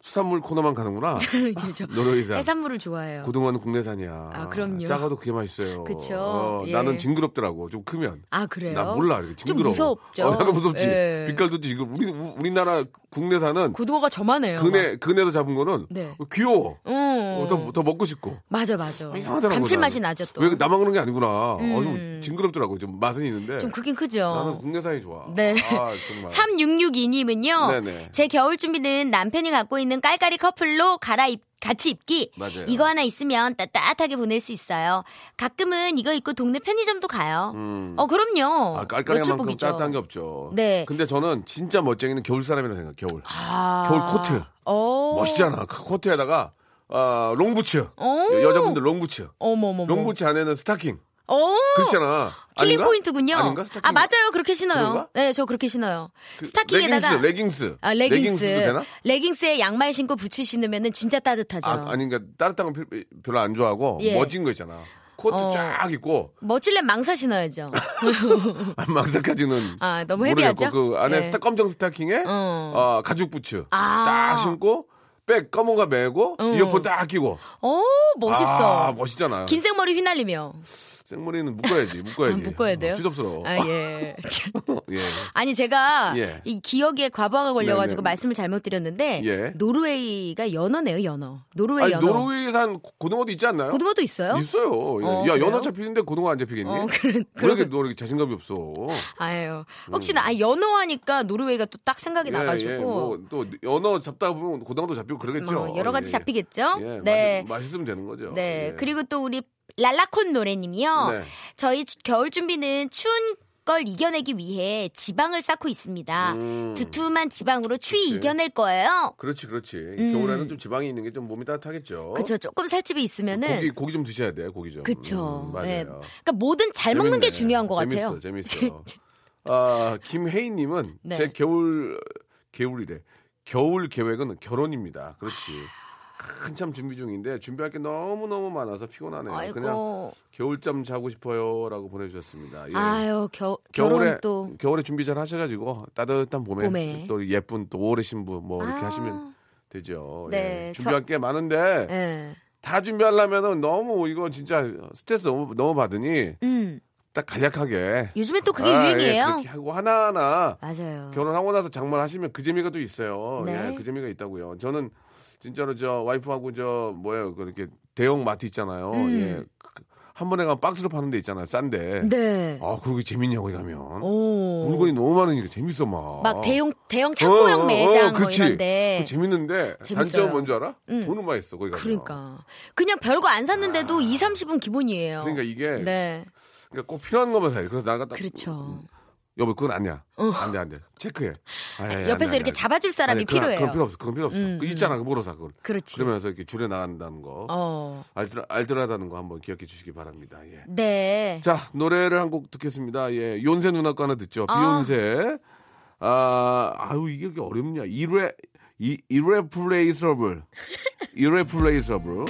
수산물 0.01 0.39
코너만 0.39 0.73
가는구나. 0.75 1.17
저 1.75 1.85
노르웨이산. 1.87 2.37
해산물을 2.37 2.79
좋아해요. 2.79 3.23
고등어는 3.23 3.59
국내산이야. 3.59 4.29
아, 4.33 4.47
그럼요. 4.49 4.85
작아도 4.85 5.17
그게 5.17 5.31
맛있어요. 5.33 5.83
그쵸. 5.83 6.15
어, 6.17 6.63
예. 6.67 6.71
나는 6.71 6.97
징그럽더라고. 6.97 7.69
좀 7.69 7.83
크면. 7.83 8.23
아 8.29 8.47
그래요? 8.47 8.73
나 8.73 8.93
몰라. 8.93 9.17
이렇게 9.19 9.35
좀 9.35 9.57
징그러워. 9.57 9.71
무섭죠. 9.73 10.27
어, 10.27 10.31
약간 10.33 10.53
무섭지. 10.53 10.85
예. 10.85 11.25
빛깔도 11.27 11.59
지금 11.59 11.93
우리 11.93 12.09
우- 12.09 12.33
우리나라 12.37 12.83
국내산은 13.11 13.73
구두가 13.73 14.09
저만해요. 14.09 14.59
그네 14.59 14.97
그네도 14.97 15.31
잡은 15.31 15.55
거는 15.55 15.87
네. 15.89 16.15
귀여워. 16.31 16.77
응. 16.87 16.93
어, 17.41 17.47
더, 17.47 17.71
더 17.71 17.83
먹고 17.83 18.05
싶고. 18.05 18.37
맞아 18.47 18.77
맞아. 18.77 19.11
이상하더라고. 19.15 19.55
감칠맛이. 19.55 19.99
나죠 19.99 20.25
또. 20.33 20.41
왜 20.41 20.55
나만 20.57 20.79
그런 20.79 20.93
게 20.93 20.99
아니구나. 20.99 21.27
어, 21.27 21.57
음. 21.59 21.83
좀 21.83 22.21
징그럽더라고. 22.21 22.77
좀 22.77 22.99
맛은 22.99 23.25
있는데. 23.25 23.57
좀 23.59 23.71
크긴 23.71 23.95
크죠. 23.95 24.19
나는 24.19 24.57
국내산이 24.59 25.01
좋아. 25.01 25.25
네. 25.35 25.55
아, 25.71 25.91
정말. 26.07 26.29
3662님은요. 26.31 27.81
네네. 27.83 28.09
제 28.11 28.27
겨울 28.27 28.57
준비는 28.57 29.09
남편이 29.09 29.51
갖고 29.51 29.79
있는 29.79 30.01
깔깔이 30.01 30.37
커플로 30.37 30.97
갈아입 30.99 31.41
같이 31.59 31.89
입기. 31.89 32.31
맞아요. 32.35 32.65
이거 32.67 32.85
하나 32.85 33.01
있으면 33.01 33.55
따뜻하게 33.55 34.15
보낼 34.15 34.39
수 34.39 34.51
있어요. 34.51 35.03
가끔은 35.37 35.97
이거 35.97 36.13
입고 36.13 36.33
동네 36.33 36.59
편의점도 36.59 37.07
가요. 37.07 37.51
음. 37.55 37.95
어 37.97 38.07
그럼요. 38.07 38.77
아, 38.77 38.87
깔깔이만큼. 38.87 39.57
따뜻한 39.57 39.91
게 39.91 39.97
없죠. 39.97 40.51
네. 40.53 40.85
근데 40.87 41.05
저는 41.05 41.45
진짜 41.45 41.81
멋쟁이는 41.81 42.23
겨울 42.23 42.43
사람이라고 42.43 42.75
생각해. 42.75 42.95
겨울. 42.95 43.21
아. 43.25 43.87
겨울 43.89 44.01
코트. 44.11 44.43
어. 44.65 45.15
멋있잖아. 45.17 45.65
그 45.65 45.83
코트에다가 45.83 46.51
아, 46.89 47.33
롱부츠. 47.37 47.89
어. 47.97 48.27
여자분들 48.41 48.85
롱부츠. 48.85 49.29
어머머머. 49.37 49.85
롱부츠 49.93 50.23
안에는 50.23 50.55
스타킹. 50.55 50.99
어. 51.29 51.55
그렇잖아. 51.75 52.31
killing 52.57 52.71
아닌가? 52.71 52.85
포인트군요. 52.85 53.35
아닌가? 53.37 53.63
스타킹. 53.63 53.81
아 53.87 53.91
맞아요. 53.91 54.31
그렇게 54.33 54.53
신어요. 54.53 54.79
그런가? 54.79 55.07
네, 55.13 55.31
저 55.31 55.45
그렇게 55.45 55.67
신어요. 55.69 56.09
그 56.37 56.45
스타킹에다가 56.47 57.17
레깅스, 57.21 57.25
레깅스. 57.25 57.77
아, 57.81 57.93
레깅스. 57.93 58.39
되나? 58.45 58.83
레깅스에 59.05 59.59
양말 59.59 59.93
신고 59.93 60.15
부츠 60.17 60.43
신으면은 60.43 60.91
진짜 60.91 61.19
따뜻하죠. 61.19 61.69
아, 61.69 61.85
아닌가 61.87 62.19
따뜻한 62.37 62.67
거 62.67 62.73
별- 62.73 63.05
별로 63.23 63.39
안 63.39 63.53
좋아하고 63.55 63.99
예. 64.01 64.15
멋진 64.15 64.43
거 64.43 64.51
있잖아. 64.51 64.79
코트 65.15 65.35
어. 65.35 65.49
쫙 65.51 65.91
입고 65.91 66.33
멋질래 66.41 66.81
망사 66.81 67.15
신어야죠. 67.15 67.71
망사까지는 68.87 69.77
아, 69.79 70.03
너무 70.07 70.25
heavy하죠? 70.27 70.71
그 70.71 70.95
안에 70.97 71.17
예. 71.17 71.21
스타 71.23 71.37
검정 71.37 71.67
스타킹에 71.67 72.23
어. 72.25 72.73
어, 72.75 73.01
가죽 73.03 73.29
부츠 73.31 73.65
아. 73.69 74.05
딱 74.05 74.37
신고 74.37 74.87
백 75.25 75.51
검은 75.51 75.75
거 75.75 75.85
메고 75.85 76.35
어. 76.39 76.43
이어폰 76.55 76.81
딱 76.81 77.05
끼고 77.07 77.37
오, 77.61 77.83
멋있어. 78.19 78.87
아, 78.87 78.91
멋있잖아. 78.93 79.45
긴 79.45 79.61
생머리 79.61 79.93
휘날리며. 79.93 80.53
생머리는 81.09 81.55
묶어야지, 81.57 81.97
묶어야지. 82.03 82.33
아, 82.33 82.37
묶어야 82.49 82.75
돼요? 82.75 82.91
어, 82.91 82.95
추접스러워. 82.95 83.43
아, 83.47 83.57
예. 83.67 84.15
예. 84.91 84.99
아니, 85.33 85.55
제가 85.55 86.13
예. 86.17 86.41
이 86.45 86.59
기억에 86.59 87.09
과부하가 87.09 87.53
걸려가지고 87.53 88.01
네네. 88.01 88.03
말씀을 88.03 88.35
잘못 88.35 88.61
드렸는데, 88.61 89.21
예. 89.25 89.51
노르웨이가 89.55 90.53
연어네요, 90.53 91.03
연어. 91.03 91.45
노르웨이 91.55 91.85
아니, 91.85 91.93
연어. 91.93 92.05
노르웨이산 92.05 92.79
고등어도 92.99 93.31
있지 93.31 93.47
않나요? 93.47 93.71
고등어도 93.71 94.03
있어요? 94.03 94.35
있어요. 94.37 95.01
예. 95.01 95.05
어, 95.05 95.23
야, 95.27 95.33
그래요? 95.33 95.47
연어 95.47 95.61
잡히는데 95.61 96.01
고등어 96.01 96.29
안 96.29 96.37
잡히겠니? 96.37 96.69
어, 96.69 96.85
그래, 97.33 97.55
왜 97.55 97.65
그러 97.65 97.79
이렇게 97.79 97.95
자신감이 97.95 98.31
없어? 98.35 98.55
아유. 99.17 99.63
혹시나, 99.91 100.27
아, 100.27 100.37
연어 100.37 100.75
하니까 100.77 101.23
노르웨이가 101.23 101.65
또 101.65 101.79
딱 101.85 101.97
생각이 101.97 102.27
예, 102.27 102.31
나가지고. 102.31 102.71
예, 102.71 102.77
뭐, 102.77 103.19
또 103.29 103.45
연어 103.63 103.99
잡다 103.99 104.31
보면 104.33 104.59
고등어도 104.59 104.93
잡히고 104.93 105.17
그러겠죠. 105.17 105.51
뭐 105.51 105.75
여러 105.75 105.91
가지. 105.91 106.11
잡히겠죠? 106.11 106.75
예, 106.81 107.01
네. 107.03 107.45
맛있, 107.47 107.49
맛있 107.49 107.73
으면 107.73 107.85
되는 107.87 108.05
거죠. 108.05 108.31
네. 108.35 108.67
예. 108.67 108.75
그리고 108.77 109.01
또 109.03 109.23
우리 109.23 109.41
랄라콘 109.79 110.31
노래님이요. 110.33 111.07
네. 111.11 111.23
저희 111.55 111.85
주- 111.85 111.97
겨울 112.03 112.29
준비는 112.31 112.89
추운 112.89 113.35
걸 113.65 113.87
이겨내기 113.87 114.35
위해 114.37 114.89
지방을 114.95 115.41
쌓고 115.41 115.67
있습니다. 115.69 116.33
음. 116.33 116.73
두툼한 116.75 117.29
지방으로 117.29 117.77
추위 117.77 118.05
그치. 118.05 118.15
이겨낼 118.15 118.49
거예요. 118.49 119.13
그렇지, 119.17 119.45
그렇지. 119.45 119.77
음. 119.77 120.13
겨울에는 120.13 120.49
좀 120.49 120.57
지방이 120.57 120.89
있는 120.89 121.03
게 121.03 121.11
좀 121.11 121.27
몸이 121.27 121.45
따뜻하겠죠. 121.45 122.13
그쵸. 122.15 122.37
조금 122.39 122.67
살집이 122.67 123.03
있으면은. 123.03 123.47
고기, 123.55 123.69
고기 123.69 123.93
좀 123.93 124.03
드셔야 124.03 124.31
돼, 124.33 124.47
고기 124.47 124.71
좀. 124.71 124.81
그쵸. 124.83 125.45
음, 125.49 125.53
맞아요. 125.53 125.67
네. 125.67 125.83
그러니까 125.85 126.31
뭐든 126.33 126.71
잘 126.73 126.95
먹는 126.95 127.19
게 127.19 127.29
재밌네. 127.29 127.37
중요한 127.39 127.67
것 127.67 127.79
재밌어, 127.81 128.01
같아요. 128.15 128.19
재밌어. 128.19 128.83
아, 129.45 129.97
김혜인님은 130.03 130.97
네. 131.03 131.15
제 131.15 131.29
겨울, 131.29 131.99
겨울이래. 132.51 132.99
겨울 133.45 133.87
계획은 133.87 134.37
결혼입니다. 134.39 135.15
그렇지. 135.19 135.35
한참 136.19 136.73
준비 136.73 136.97
중인데 136.97 137.39
준비할 137.39 137.71
게 137.71 137.79
너무 137.79 138.27
너무 138.27 138.51
많아서 138.51 138.85
피곤하네요. 138.87 139.53
그냥 139.53 139.69
아이고. 139.69 140.13
겨울잠 140.31 140.83
자고 140.83 141.09
싶어요라고 141.09 141.89
보내주셨습니다. 141.89 142.69
예. 142.69 142.75
아유, 142.75 143.29
겨, 143.31 143.57
겨울에 143.73 144.19
또. 144.21 144.51
겨울에 144.59 144.83
준비 144.83 145.05
잘 145.05 145.17
하셔가지고 145.17 145.85
따뜻한 145.93 146.43
봄에, 146.43 146.65
봄에. 146.65 147.05
또 147.07 147.25
예쁜 147.27 147.67
또 147.69 147.79
오래 147.79 148.01
신부 148.03 148.41
뭐 148.41 148.63
이렇게 148.63 148.81
아. 148.81 148.87
하시면 148.87 149.33
되죠. 149.69 150.27
네, 150.29 150.67
예. 150.69 150.71
준비할 150.73 151.05
게 151.05 151.17
많은데 151.17 151.87
예. 151.89 152.35
다 152.61 152.81
준비하려면은 152.81 153.61
너무 153.61 154.09
이거 154.09 154.29
진짜 154.29 154.69
스트레스 154.93 155.23
너무, 155.23 155.55
너무 155.55 155.73
받으니 155.73 156.33
음. 156.43 156.81
딱 157.13 157.25
간략하게 157.25 158.09
요즘에 158.17 158.41
또 158.41 158.51
그게 158.51 158.69
아, 158.69 158.87
예, 158.89 158.93
유행이에요. 158.93 159.25
그렇게 159.25 159.47
하고 159.49 159.71
하나하나 159.71 160.57
맞아요. 160.61 161.11
결혼하고 161.13 161.53
나서 161.53 161.69
장만하시면 161.69 162.33
그 162.33 162.43
재미가 162.43 162.71
또 162.71 162.79
있어요. 162.79 163.43
네. 163.45 163.71
예, 163.71 163.75
그 163.75 163.83
재미가 163.83 164.07
있다고요. 164.09 164.57
저는 164.59 164.89
진짜로 165.39 165.75
저 165.75 166.01
와이프하고 166.01 166.53
저 166.53 166.93
뭐예요 166.97 167.35
그렇게 167.35 167.67
대형 167.95 168.23
마트 168.23 168.45
있잖아요. 168.47 168.91
음. 168.91 169.09
예. 169.19 169.43
그- 169.57 169.83
한 170.13 170.29
번에 170.29 170.43
가면 170.43 170.59
박스로 170.59 170.89
파는 170.89 171.11
데 171.11 171.17
있잖아요. 171.19 171.45
싼데. 171.45 172.01
네. 172.09 172.59
아, 172.61 172.77
그러게 172.83 173.03
재밌냐고 173.03 173.43
거기 173.43 173.55
가면. 173.55 174.01
오. 174.03 174.65
물건이 174.67 174.91
너무 174.91 175.13
많으니까 175.15 175.47
재밌어 175.47 175.85
막. 175.85 176.21
막 176.23 176.41
대형 176.41 176.73
대형 176.89 177.13
창고형 177.15 177.61
어, 177.61 177.63
어, 177.63 177.65
매장 177.65 178.15
어, 178.15 178.19
뭐. 178.19 178.29
이런데 178.29 179.05
재밌는데 179.07 179.77
재밌어요. 179.81 180.03
단점은 180.11 180.31
뭔지 180.33 180.51
알아? 180.51 180.75
음. 180.89 181.05
돈은 181.05 181.25
많이 181.25 181.41
써 181.41 181.57
거기 181.57 181.71
가면. 181.71 181.81
그러니까 181.81 182.43
그냥 182.75 182.99
별거 182.99 183.29
안 183.29 183.45
샀는데도 183.45 184.01
2, 184.01 184.17
30은 184.17 184.59
기본이에요. 184.59 185.19
아. 185.19 185.23
그러니까 185.23 185.43
이게 185.43 185.81
네. 185.85 186.25
그러니까 186.69 186.87
꼭 186.87 187.01
필요한 187.01 187.31
것만 187.31 187.51
사야 187.51 187.61
돼. 187.63 187.69
그래서 187.69 187.85
나가 187.85 188.03
딱 188.05 188.15
그렇죠. 188.17 188.83
여보 189.39 189.53
그건 189.55 189.71
아니야. 189.71 190.03
어. 190.17 190.29
안 190.31 190.51
돼, 190.51 190.57
안 190.59 190.69
돼. 190.69 190.79
체크해. 190.97 191.33
아, 191.79 191.87
돼, 191.87 192.09
옆에서 192.09 192.25
안 192.25 192.31
돼, 192.31 192.35
이렇게 192.35 192.35
안 192.35 192.43
돼. 192.43 192.51
잡아줄 192.51 192.91
사람이 192.91 193.19
아니, 193.19 193.25
그건- 193.25 193.39
필요해요. 193.39 193.59
그건 193.59 193.71
필요 193.71 193.83
없어. 193.85 193.97
그건 193.97 194.13
필요 194.15 194.25
없어. 194.27 194.37
음, 194.37 194.57
그 194.59 194.65
음. 194.65 194.71
있잖아. 194.71 194.97
그 194.97 195.03
뭐로 195.03 195.21
사 195.23 195.33
그걸. 195.33 195.51
그렇지. 195.61 195.95
그러면서 195.95 196.27
이렇게 196.27 196.43
줄여 196.43 196.67
나간다는 196.67 197.21
거. 197.21 197.47
어. 197.49 198.03
알뜰, 198.15 198.43
알뜰하다는 198.49 199.09
거 199.09 199.17
한번 199.17 199.39
기억해 199.39 199.65
주시기 199.65 199.93
바랍니다. 199.93 200.37
예. 200.45 200.63
네. 200.67 201.39
자, 201.43 201.69
노래를 201.73 202.19
한 202.19 202.29
곡 202.29 202.51
듣겠습니다. 202.51 203.11
예. 203.13 203.41
요새 203.43 203.71
누나 203.71 203.93
거 203.93 204.03
하나 204.03 204.15
듣죠. 204.15 204.45
아. 204.49 204.59
비욘세. 204.83 205.37
아, 206.01 206.73
아유, 206.77 207.09
이게 207.09 207.29
그렇게 207.31 207.41
어렵냐. 207.41 207.83
이레, 207.85 208.31
이, 208.77 208.97
irreplaceable. 209.11 210.41
irreplaceable. 211.17 212.25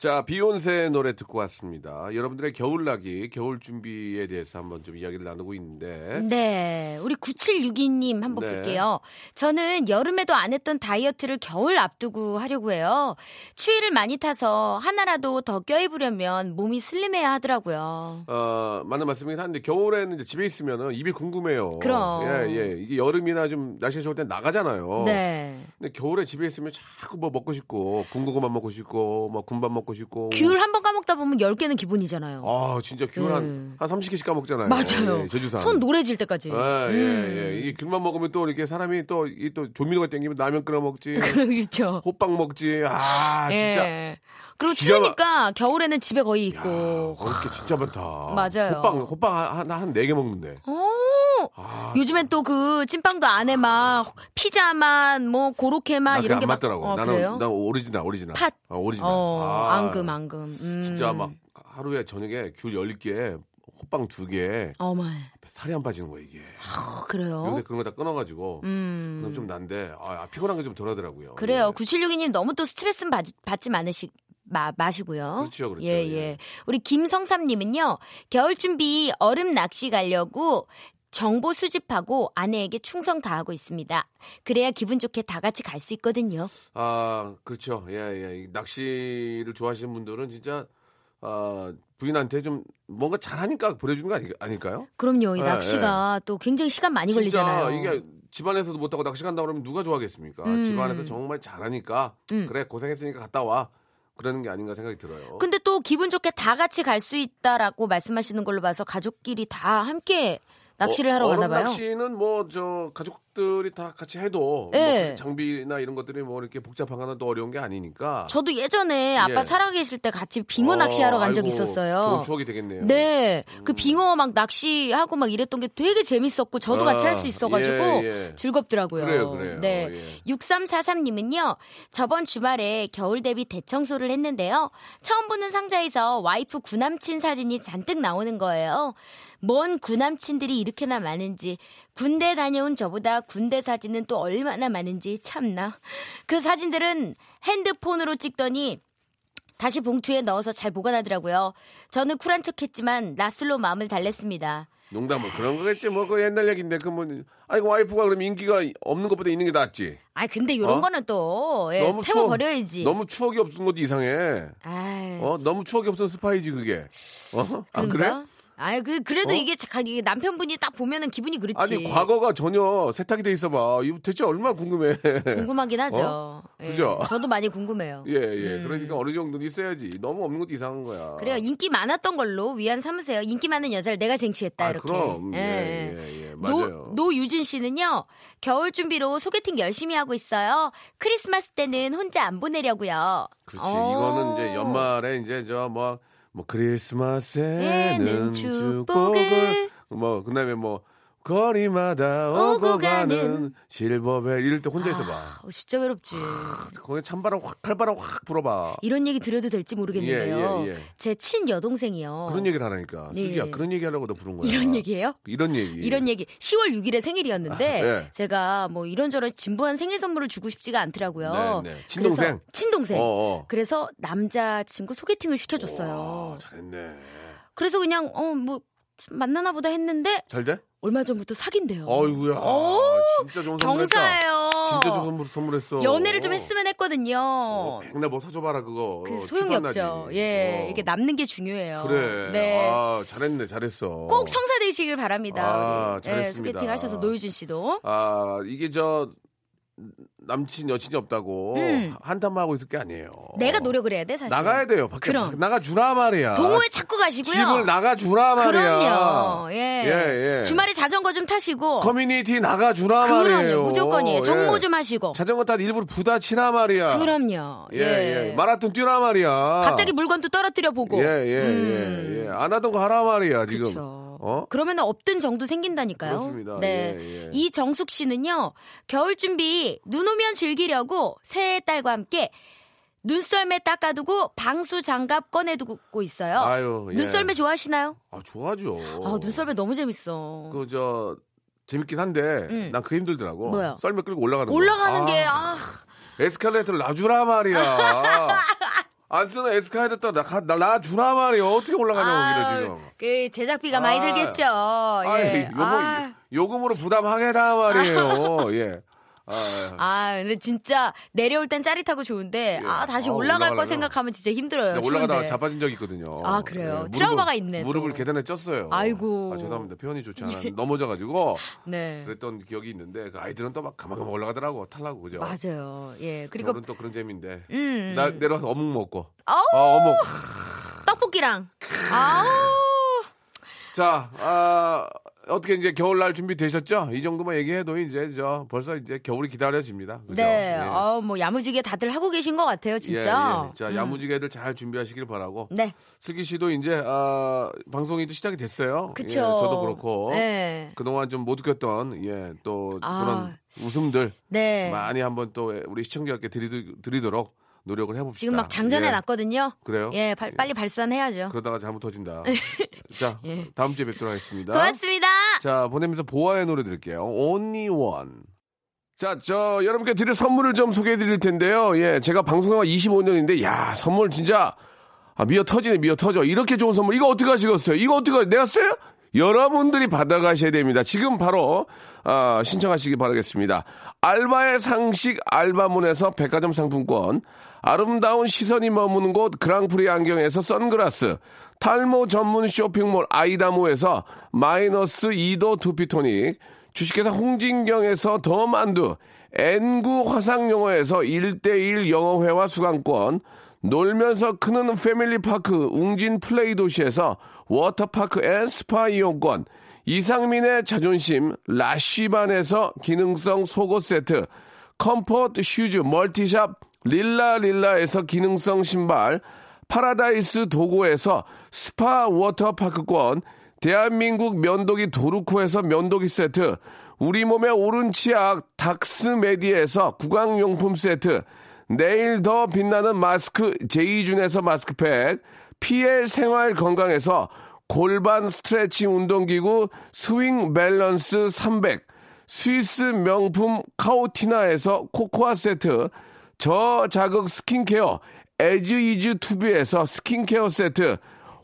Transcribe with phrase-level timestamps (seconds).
[0.00, 2.08] 자, 비욘세의 노래 듣고 왔습니다.
[2.14, 6.22] 여러분들의 겨울나기, 겨울 준비에 대해서 한번 좀 이야기를 나누고 있는데.
[6.26, 6.98] 네.
[7.02, 8.54] 우리 9762님 한번 네.
[8.54, 9.00] 볼게요.
[9.34, 13.14] 저는 여름에도 안 했던 다이어트를 겨울 앞두고 하려고 해요.
[13.56, 18.24] 추위를 많이 타서 하나라도 더 껴입으려면 몸이 슬림해야 하더라고요.
[18.26, 21.78] 어, 맞는 말씀이긴 한데 겨울에는 이제 집에 있으면은 입이 궁금해요.
[21.80, 22.22] 그럼.
[22.24, 22.74] 예, 예.
[22.78, 25.02] 이게 여름이나 좀 날씨가 좋을 땐 나가잖아요.
[25.04, 25.60] 네.
[25.76, 30.30] 근데 겨울에 집에 있으면 자꾸 뭐 먹고 싶고 군고구마 먹고 싶고 뭐 군밥 먹고 싶고
[30.30, 32.42] 귤 한 번 까먹다 보면 10개는 기본이잖아요.
[32.46, 33.32] 아, 진짜 귤 네.
[33.32, 34.68] 한, 한 30개씩 까먹잖아요.
[34.68, 35.22] 맞아요.
[35.24, 35.60] 예, 제주산.
[35.62, 36.50] 손 노래질 때까지.
[36.50, 36.90] 예, 음.
[36.92, 37.58] 예, 예.
[37.58, 41.14] 이게 귤만 먹으면 또 이렇게 사람이 또, 이 또 조미료가 땡기면 라면 끓여 먹지.
[41.34, 42.02] 그렇죠.
[42.04, 42.82] 호빵 먹지.
[42.86, 44.16] 아, 진짜.
[44.62, 44.66] 예.
[44.66, 46.58] 그리고 막- 추우니까 겨울에는 집에 거의 있고.
[46.68, 48.00] 야, 먹을 게 진짜 많다.
[48.34, 48.76] 맞아요.
[48.76, 50.56] 호빵, 호빵 한, 한, 네 개 먹는데.
[50.66, 50.90] 어.
[51.56, 56.41] 아, 요즘엔 또 그 찐빵도 안에 막 피자 맛 뭐 고로케 맛 나 이런 안
[56.41, 56.84] 게 막- 많더라고.
[56.84, 57.36] 어, 나는, 그래요?
[57.38, 58.34] 난 오리지널, 오리지널.
[58.34, 58.52] 팥.
[58.68, 59.10] 어, 오리지널.
[59.10, 60.58] 어, 아, 앙금 앙금.
[60.60, 60.82] 음.
[60.84, 61.30] 진짜 막
[61.64, 63.40] 하루에 저녁에 귤 10개,
[63.80, 65.04] 호빵 2개, 어머.
[65.46, 66.38] 살이 안 빠지는 거야, 이게.
[66.40, 67.46] 어, 그래요.
[67.50, 68.60] 요새 그런 거 다 끊어가지고.
[68.64, 69.18] 음.
[69.20, 71.34] 그럼 좀 난데, 아, 피곤한 게 좀 덜 하더라고요.
[71.36, 71.68] 그래요.
[71.68, 71.74] 예.
[71.74, 74.10] 9762님 너무 또 스트레스 받, 받지 않으시
[74.50, 75.36] 마, 마시고요.
[75.40, 75.86] 그렇죠, 그렇죠.
[75.86, 76.12] 예, 예.
[76.16, 76.36] 예.
[76.66, 80.66] 우리 김성삼님은요, 겨울 준비 얼음 낚시 가려고
[81.10, 84.02] 정보 수집하고 아내에게 충성 다하고 있습니다.
[84.44, 86.48] 그래야 기분 좋게 다 같이 갈 수 있거든요.
[86.74, 87.84] 아, 그렇죠.
[87.88, 88.38] 예, 예.
[88.42, 90.66] 이 낚시를 좋아하시는 분들은 진짜
[91.22, 94.86] 아, 부인한테 좀 뭔가 잘하니까 보내주는 거 아니, 아닐까요?
[94.96, 95.36] 그럼요.
[95.36, 97.78] 이 예, 낚시가 또 굉장히 시간 많이 걸리잖아요.
[97.78, 100.44] 이게 집안에서도 못하고 낚시 간다 그러면 누가 좋아하겠습니까?
[100.44, 100.64] 음.
[100.64, 102.46] 집안에서 정말 잘하니까 음.
[102.48, 103.68] 그래 고생했으니까 갔다 와
[104.20, 105.38] 그러는 게 아닌가 생각이 들어요.
[105.38, 110.38] 근데 또 기분 좋게 다 같이 갈 수 있다라고 말씀하시는 걸로 봐서 가족끼리 다 함께
[110.76, 111.64] 낚시를 어, 하러 가나 봐요.
[111.64, 115.06] 낚시는 뭐 저 가족 들이 다 같이 해도 예.
[115.08, 118.26] 뭐 장비나 이런 것들이 뭐 이렇게 복잡한 거는 또 어려운 게 아니니까.
[118.28, 119.44] 저도 예전에 아빠 예.
[119.44, 122.10] 살아계실 때 같이 빙어 어, 낚시하러 간 적이 있었어요.
[122.10, 122.86] 좋은 추억이 되겠네요.
[122.86, 123.44] 네.
[123.58, 123.64] 음.
[123.64, 127.74] 그 빙어 막 낚시하고 막 이랬던 게 되게 재밌었고 저도 아, 같이 할 수 있어가지고
[127.74, 128.34] 예, 예.
[128.34, 129.04] 즐겁더라고요.
[129.04, 129.60] 그래요, 그래요.
[129.60, 129.88] 네.
[129.92, 130.32] 예.
[130.32, 131.56] 6343님은요,
[131.90, 134.70] 저번 주말에 겨울 대비 대청소를 했는데요.
[135.02, 138.94] 처음 보는 상자에서 와이프 구남친 사진이 잔뜩 나오는 거예요.
[139.42, 141.56] 뭔 구남친들이 이렇게나 많은지,
[142.00, 145.74] 군대 다녀온 저보다 군대 사진은 또 얼마나 많은지 참나.
[146.24, 148.80] 그 사진들은 핸드폰으로 찍더니
[149.58, 151.52] 다시 봉투에 넣어서 잘 보관하더라고요.
[151.90, 154.70] 저는 쿨한 척 했지만 낯설로 마음을 달랬습니다.
[154.92, 157.06] 농담을 그런 거겠지 뭐 그 옛날 얘기인데 그뭐
[157.48, 159.98] 아이고 와이프가 그럼 인기가 없는 것보다 있는 게 낫지.
[160.14, 160.80] 아 근데 이런 어?
[160.80, 162.82] 거는 또 예, 너무 추억- 태워버려야지.
[162.82, 164.46] 너무 추억이 없은 것도 이상해.
[164.62, 166.86] 아, 어 너무 추억이 없은 스파이지 그게.
[167.34, 167.64] 어?
[167.74, 168.10] 안 그래?
[168.60, 168.76] 그런가?
[168.76, 169.36] 아, 그 그래도 어?
[169.36, 171.74] 이게 자- 이게 남편분이 딱 보면은 기분이 그렇지.
[171.74, 173.80] 아니 과거가 전혀 세탁이 돼 있어봐.
[173.84, 174.96] 이거 대체 얼마나 궁금해.
[175.24, 175.96] 궁금하긴 하죠.
[176.00, 176.42] 어?
[176.62, 177.00] 예, 그죠?
[177.08, 178.04] 저도 많이 궁금해요.
[178.08, 178.62] 예, 예.
[178.62, 179.90] 그러니까 어느 정도는 있어야지.
[180.00, 181.16] 너무 없는 것도 이상한 거야.
[181.16, 181.36] 그래요.
[181.38, 183.22] 인기 많았던 걸로 위안 삼으세요.
[183.22, 184.86] 인기 많은 여자를 내가 쟁취했다 아, 이렇게.
[184.88, 185.32] 그럼.
[185.34, 185.98] 예, 예.
[185.98, 186.34] 예, 예.
[186.36, 186.92] 맞아요.
[186.94, 188.04] 노, 노유진 씨는요,
[188.40, 190.72] 겨울 준비로 소개팅 열심히 하고 있어요.
[190.98, 193.26] 크리스마스 때는 혼자 안 보내려고요.
[193.44, 193.68] 그렇지.
[193.68, 193.92] 어.
[193.92, 195.98] 이거는 이제 연말에 이제 저 뭐
[196.32, 198.86] 뭐 크리스마스에는 에는 축복을.
[198.86, 200.82] 축복을 뭐 그다음에 뭐
[201.30, 205.40] 거리마다 오고 가는 실버벨 이럴 때 혼자 있어봐.
[205.44, 206.16] 어, 진짜 외롭지.
[206.82, 208.76] 거기 찬바람 확 칼바람 확 불어봐.
[208.82, 210.64] 이런 얘기 드려도 될지 모르겠는데요.
[210.66, 210.78] 예, 예, 예.
[210.96, 212.26] 제 친 여동생이요.
[212.30, 213.12] 그런 얘기를 하라니까.
[213.14, 213.20] 네.
[213.22, 214.50] 슬기야 그런 얘기 하려고 너 부른 거야.
[214.50, 215.14] 이런 얘기예요?
[215.26, 215.72] 이런 얘기.
[215.74, 218.10] 이런 얘기 10월 6일에 생일이었는데 아, 네.
[218.12, 221.60] 제가 뭐 이런저런 진부한 생일 선물을 주고 싶지가 않더라고요.
[221.62, 221.80] 네, 네.
[221.88, 222.40] 친동생?
[222.52, 222.98] 친동생.
[222.98, 223.44] 어, 어.
[223.48, 225.88] 그래서 남자 친구 소개팅을 시켜줬어요.
[226.32, 226.94] 와, 잘했네.
[227.54, 228.60] 그래서 그냥 어뭐
[229.10, 230.58] 만나나 보다 했는데 잘 돼?
[230.82, 231.84] 얼마 전부터 사귄대요.
[231.86, 232.38] 어이구야.
[232.38, 232.80] 오,
[233.20, 233.58] 진짜 좋은.
[233.58, 234.50] 경사예요.
[234.70, 235.82] 진짜 좋은 선물 선물 했어.
[235.82, 237.18] 연애를 좀 했으면 했거든요.
[237.20, 239.04] 어, 백날 뭐 사줘봐라 그거.
[239.06, 240.04] 그 어, 소용이 없죠.
[240.06, 240.16] 나지.
[240.16, 240.70] 예, 어.
[240.70, 241.84] 이게 남는 게 중요해요.
[241.86, 242.30] 그래.
[242.32, 242.70] 네.
[242.72, 243.88] 아 잘했네, 잘했어.
[244.08, 245.42] 꼭 성사되시길 바랍니다.
[245.44, 246.02] 아, 우리.
[246.02, 246.48] 잘했습니다.
[246.48, 247.80] 예, 소개팅 하셔서 노유진 씨도.
[247.82, 249.10] 아 이게 저
[250.26, 251.94] 남친 여친이 없다고 음.
[252.02, 253.10] 한탄만 하고 있을 게 아니에요.
[253.38, 254.28] 내가 노력을 해야 돼, 사실.
[254.30, 254.86] 나가야 돼요.
[254.88, 255.38] 밖에 그럼.
[255.38, 256.34] 나가 주라 말이야.
[256.34, 257.32] 동호회 찾고 가시고요.
[257.32, 258.78] 집을 나가 주라 말이야.
[258.78, 259.52] 그럼요.
[259.52, 259.56] 예.
[259.86, 260.44] 예, 예.
[260.44, 261.80] 주말에 자전거 좀 타시고.
[261.80, 263.22] 커뮤니티 나가 주라 말이에요.
[263.46, 263.62] 그럼요.
[263.62, 264.22] 무조건이에요.
[264.22, 264.58] 정모 예.
[264.60, 265.12] 좀 하시고.
[265.16, 266.98] 자전거 타 일부러 부닥치라 말이야.
[266.98, 267.68] 그럼요.
[267.72, 267.80] 예,
[268.30, 268.34] 예.
[268.36, 269.62] 마라톤 뛰라 말이야.
[269.64, 270.98] 갑자기 물건도 떨어뜨려 보고.
[271.02, 272.22] 예, 예, 음.
[272.22, 272.28] 예, 예.
[272.30, 273.62] 안 하던 거 하라 말이야, 지금.
[273.68, 273.99] 그쵸.
[274.22, 274.44] 어?
[274.50, 276.10] 그러면 없던 정도 생긴다니까요.
[276.12, 276.56] 그렇습니다.
[276.60, 276.96] 네.
[276.98, 277.30] 예, 예.
[277.32, 278.52] 이정숙 씨는요,
[278.86, 282.30] 겨울 준비, 눈 오면 즐기려고 새해 딸과 함께
[283.02, 286.40] 눈썰매 닦아두고 방수 장갑 꺼내두고 있어요.
[286.40, 286.96] 아유, 예.
[286.96, 287.96] 눈썰매 좋아하시나요?
[288.10, 288.78] 아, 좋아하죠.
[289.04, 290.50] 아, 눈썰매 너무 재밌어.
[290.52, 291.16] 그, 저,
[291.66, 292.68] 재밌긴 한데, 음.
[292.72, 293.50] 난그 힘들더라고.
[293.50, 293.78] 뭐요?
[293.80, 294.54] 썰매 끌고 올라가는 거.
[294.54, 295.56] 올라가는 아, 게, 아,
[296.18, 297.60] 에스컬레이터를 놔주라 말이야.
[299.12, 299.52] 안 쓰는
[300.12, 301.44] 나, 나, 놔주라 말이야.
[301.44, 302.78] 어떻게 올라가냐고, 아, 기를 지금.
[302.96, 304.02] 그 제작비가 많이 아.
[304.02, 304.44] 들겠죠.
[304.44, 305.48] 아이, 예.
[305.50, 306.14] 요거, 아.
[306.32, 308.38] 요금으로 부담하게라 말이에요.
[308.54, 308.80] 예.
[309.30, 313.64] 아, 아, 근데 진짜 내려올 땐 짜릿하고 좋은데 아 다시 아, 올라갈 거.
[313.64, 314.80] 생각하면 진짜 힘들어요.
[314.84, 315.26] 올라가다가.
[315.26, 316.20] 자빠진 적이 있거든요.
[316.24, 316.86] 아, 그래요?
[316.88, 317.96] 무릎을- 트라우마가 있네, 무릎을 또.
[317.96, 318.68] 계단에 쪘어요.
[318.70, 319.32] 아이고.
[319.34, 319.76] 아, 죄송합니다.
[319.76, 320.40] 표현이 좋지 않아.
[320.56, 322.02] 넘어져가지고 네.
[322.06, 325.18] 그랬던 기억이 있는데 그 아이들은 또 막 가만가만 올라가더라고 탈라고 그죠?
[325.20, 325.92] 맞아요.
[326.00, 326.26] 예.
[326.30, 327.42] 그리고 또 그런 재미인데.
[327.50, 327.92] 음.
[327.94, 329.06] 나 내려와서 어묵 먹고.
[329.26, 329.96] 아우, 아 어묵.
[330.86, 331.48] 떡볶이랑
[331.92, 332.24] 아우
[333.74, 334.88] 자, 아,
[335.30, 336.90] 어떻게 이제 겨울날 준비 되셨죠?
[336.92, 340.00] 이 정도만 얘기해도 이제 저 벌써 이제 겨울이 기다려집니다.
[340.08, 340.22] 그죠?
[340.22, 340.58] 네.
[340.60, 340.66] 예.
[340.66, 343.44] 어, 뭐 야무지게 다들 하고 계신 것 같아요, 진짜.
[343.44, 343.54] 예, 예.
[343.54, 345.48] 자, 야무지게들 잘 준비하시길 바라고.
[345.50, 345.72] 네.
[345.98, 348.92] 슬기 씨도 이제 아, 방송이 또 시작이 됐어요.
[348.94, 349.18] 그쵸.
[349.18, 350.10] 예, 저도 그렇고.
[350.12, 350.72] 네.
[350.74, 353.00] 그동안 좀못 웃겼던 예, 또 아.
[353.04, 354.70] 그런 웃음들 네.
[354.70, 358.18] 많이 한번 또 우리 시청자께 드리, 드리도록 노력을 해봅시다.
[358.18, 358.90] 지금 막 장전해 예.
[358.90, 359.52] 놨거든요.
[359.64, 359.90] 그래요?
[359.92, 361.28] 예, 발- 빨리 발산해야죠.
[361.30, 362.22] 그러다가 잘못 터진다.
[362.98, 363.46] 자, 예.
[363.54, 364.52] 다음 주에 뵙도록 하겠습니다.
[364.54, 365.06] 고맙습니다.
[365.40, 367.02] 자, 보내면서 보아의 노래 들을게요.
[367.02, 368.10] Only One.
[368.98, 371.74] 자, 저, 여러분께 드릴 선물을 좀 소개해 드릴 텐데요.
[371.78, 374.54] 예, 제가 방송한 25년인데, 야, 선물 진짜,
[375.14, 376.24] 아, 미어 터지네, 미어 터져.
[376.24, 377.76] 이렇게 좋은 선물, 이거 어떻게 하시겠어요?
[377.76, 378.70] 이거 어떻게, 내가 써요?
[379.14, 380.82] 여러분들이 받아가셔야 됩니다.
[380.82, 381.66] 지금 바로,
[382.04, 383.64] 아, 신청하시기 바라겠습니다.
[384.02, 387.22] 알바의 상식 알바문에서 백화점 상품권,
[387.62, 391.16] 아름다운 시선이 머무는 곳 그랑프리 안경에서 선글라스,
[391.60, 396.38] 탈모 전문 쇼핑몰 아이다모에서 마이너스 2도 두피토닉,
[396.72, 398.96] 주식회사 홍진경에서 더 만두,
[399.34, 403.20] N구 화상영어에서 1대1 영어회화 수강권,
[403.60, 409.44] 놀면서 크는 패밀리파크 웅진 플레이 도시에서 워터파크 and 스파 이용권,
[409.84, 414.24] 이상민의 자존심 라쉬반에서 기능성 속옷 세트,
[414.78, 419.20] 컴포트 슈즈 멀티샵 릴라릴라에서 기능성 신발,
[419.70, 423.22] 파라다이스 도고에서 스파 워터파크권,
[423.60, 426.56] 대한민국 면도기 도루코에서 면도기 세트,
[426.98, 431.22] 우리 몸의 오른 치약 닥스메디에서 구강용품 세트,
[431.68, 435.22] 내일 더 빛나는 마스크 제이준에서 마스크팩,
[435.60, 437.28] PL 생활 건강에서
[437.68, 441.86] 골반 스트레칭 운동기구 스윙 밸런스 300,
[442.26, 445.88] 스위스 명품 카오티나에서 코코아 세트,
[446.38, 448.00] 저자극 스킨케어
[448.40, 450.96] As Is To Be에서 스킨케어 세트,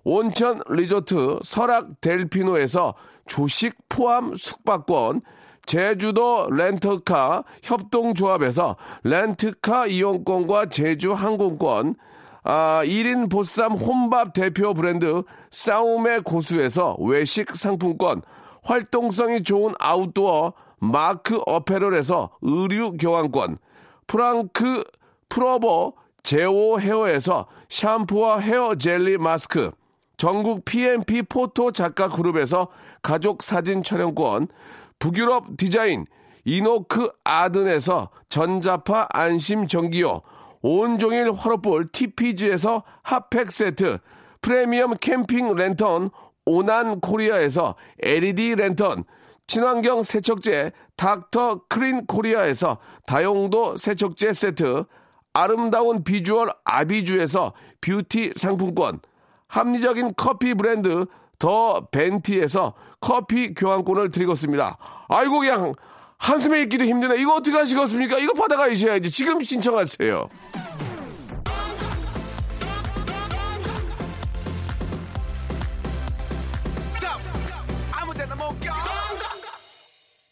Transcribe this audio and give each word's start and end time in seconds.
온천 0.03 0.63
리조트 0.71 1.41
설악 1.43 2.01
델피노에서 2.01 2.95
조식 3.27 3.77
포함 3.91 4.35
숙박권, 4.35 5.21
제주도 5.67 6.49
렌터카 6.51 7.45
협동조합에서 7.63 8.77
렌트카 9.03 9.89
이용권과 9.89 10.71
제주 10.71 11.13
항공권, 11.13 11.97
아, 12.45 12.81
1인 12.85 13.29
보쌈 13.29 13.73
혼밥 13.73 14.33
대표 14.33 14.73
브랜드 14.73 15.23
싸움의 15.51 16.23
고수에서 16.23 16.97
외식 17.01 17.55
상품권, 17.55 18.23
활동성이 18.63 19.43
좋은 19.43 19.75
아웃도어 19.79 20.55
마크 20.79 21.43
어페럴에서 21.45 22.31
의류 22.41 22.93
교환권, 22.93 23.57
프랑크 24.07 24.85
프로보 25.29 25.93
제오 26.27 26.81
헤어에서 26.81 27.47
샴푸와 27.69 28.41
헤어 28.41 28.75
젤리 28.75 29.17
마스크, 29.17 29.71
전국 30.17 30.65
PMP 30.65 31.23
포토 31.23 31.71
작가 31.71 32.09
그룹에서 32.09 32.67
가족 33.01 33.45
사진 33.45 33.85
촬영권, 33.85 34.49
북유럽 34.99 35.57
디자인 35.57 36.05
이노크 36.45 37.13
아든에서 37.23 38.11
전자파 38.29 39.07
안심 39.13 39.69
전기요, 39.69 40.23
온종일 40.63 41.31
화로볼 41.31 41.87
TPG에서 41.93 42.83
핫팩 43.05 43.53
세트, 43.53 43.99
프리미엄 44.43 44.97
캠핑 44.97 45.55
랜턴 45.55 46.11
오난 46.45 46.99
코리아에서 46.99 47.77
LED 48.03 48.57
랜턴, 48.57 49.05
친환경 49.47 50.03
세척제 50.03 50.73
닥터 50.97 51.67
크린 51.69 52.05
코리아에서 52.05 52.79
다용도 53.07 53.77
세척제 53.77 54.33
세트, 54.33 54.87
아름다운 55.37 56.03
비주얼 56.03 56.51
아비주에서 56.65 57.53
뷰티 57.83 58.33
상품권, 58.37 59.01
합리적인 59.49 60.15
커피 60.17 60.55
브랜드 60.55 61.05
더 61.39 61.87
벤티에서 61.91 62.73
커피 63.01 63.53
교환권을 63.53 64.11
드리겠습니다. 64.11 64.79
아이고 65.09 65.41
그냥 65.41 65.75
한숨에 66.17 66.63
읽기도 66.63 66.87
힘드네. 66.87 67.21
이거 67.21 67.35
어떻게 67.35 67.55
하시겠습니까? 67.55 68.19
이거 68.19 68.33
받아가셔야지. 68.33 69.11
지금 69.11 69.43
신청하세요. 69.43 70.27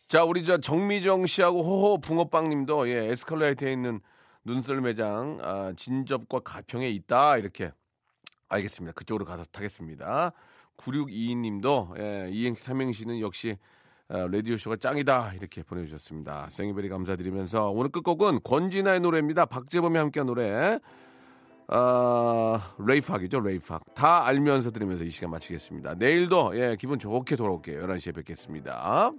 자, 0.08 0.24
우리 0.24 0.44
저 0.44 0.56
정미정 0.58 1.26
씨하고 1.26 1.62
호호 1.62 2.00
붕어빵 2.00 2.48
님도 2.48 2.88
예, 2.88 3.10
에스컬레이터에 3.10 3.70
있는 3.70 4.00
눈썰 4.44 4.80
매장 4.80 5.38
아, 5.42 5.72
진접과 5.76 6.40
가평에 6.40 6.88
있다 6.90 7.38
이렇게 7.38 7.72
알겠습니다. 8.48 8.92
그쪽으로 8.92 9.24
가서 9.24 9.44
타겠습니다. 9.44 10.32
9622님도 10.76 11.98
예, 11.98 12.30
이행시 12.30 12.62
삼행시는 12.62 13.20
역시 13.20 13.56
아, 14.08 14.28
라디오 14.30 14.56
쇼가 14.56 14.76
짱이다 14.76 15.32
이렇게 15.34 15.62
보내주셨습니다. 15.62 16.48
생이베리 16.50 16.88
감사드리면서 16.88 17.70
오늘 17.70 17.90
끝곡은 17.90 18.40
권진아의 18.44 19.00
노래입니다. 19.00 19.46
박재범이 19.46 19.96
함께한 19.96 20.26
노래 20.26 20.78
아, 21.68 22.74
레이팍이죠 22.78 23.40
레이팍 23.40 23.94
다 23.94 24.26
알면서 24.26 24.70
들으면서 24.72 25.04
이 25.04 25.10
시간 25.10 25.30
마치겠습니다. 25.30 25.94
내일도 25.94 26.52
예, 26.56 26.76
기분 26.78 26.98
좋게 26.98 27.36
돌아올게요. 27.36 27.86
11시에 27.86 28.14
뵙겠습니다. 28.14 29.10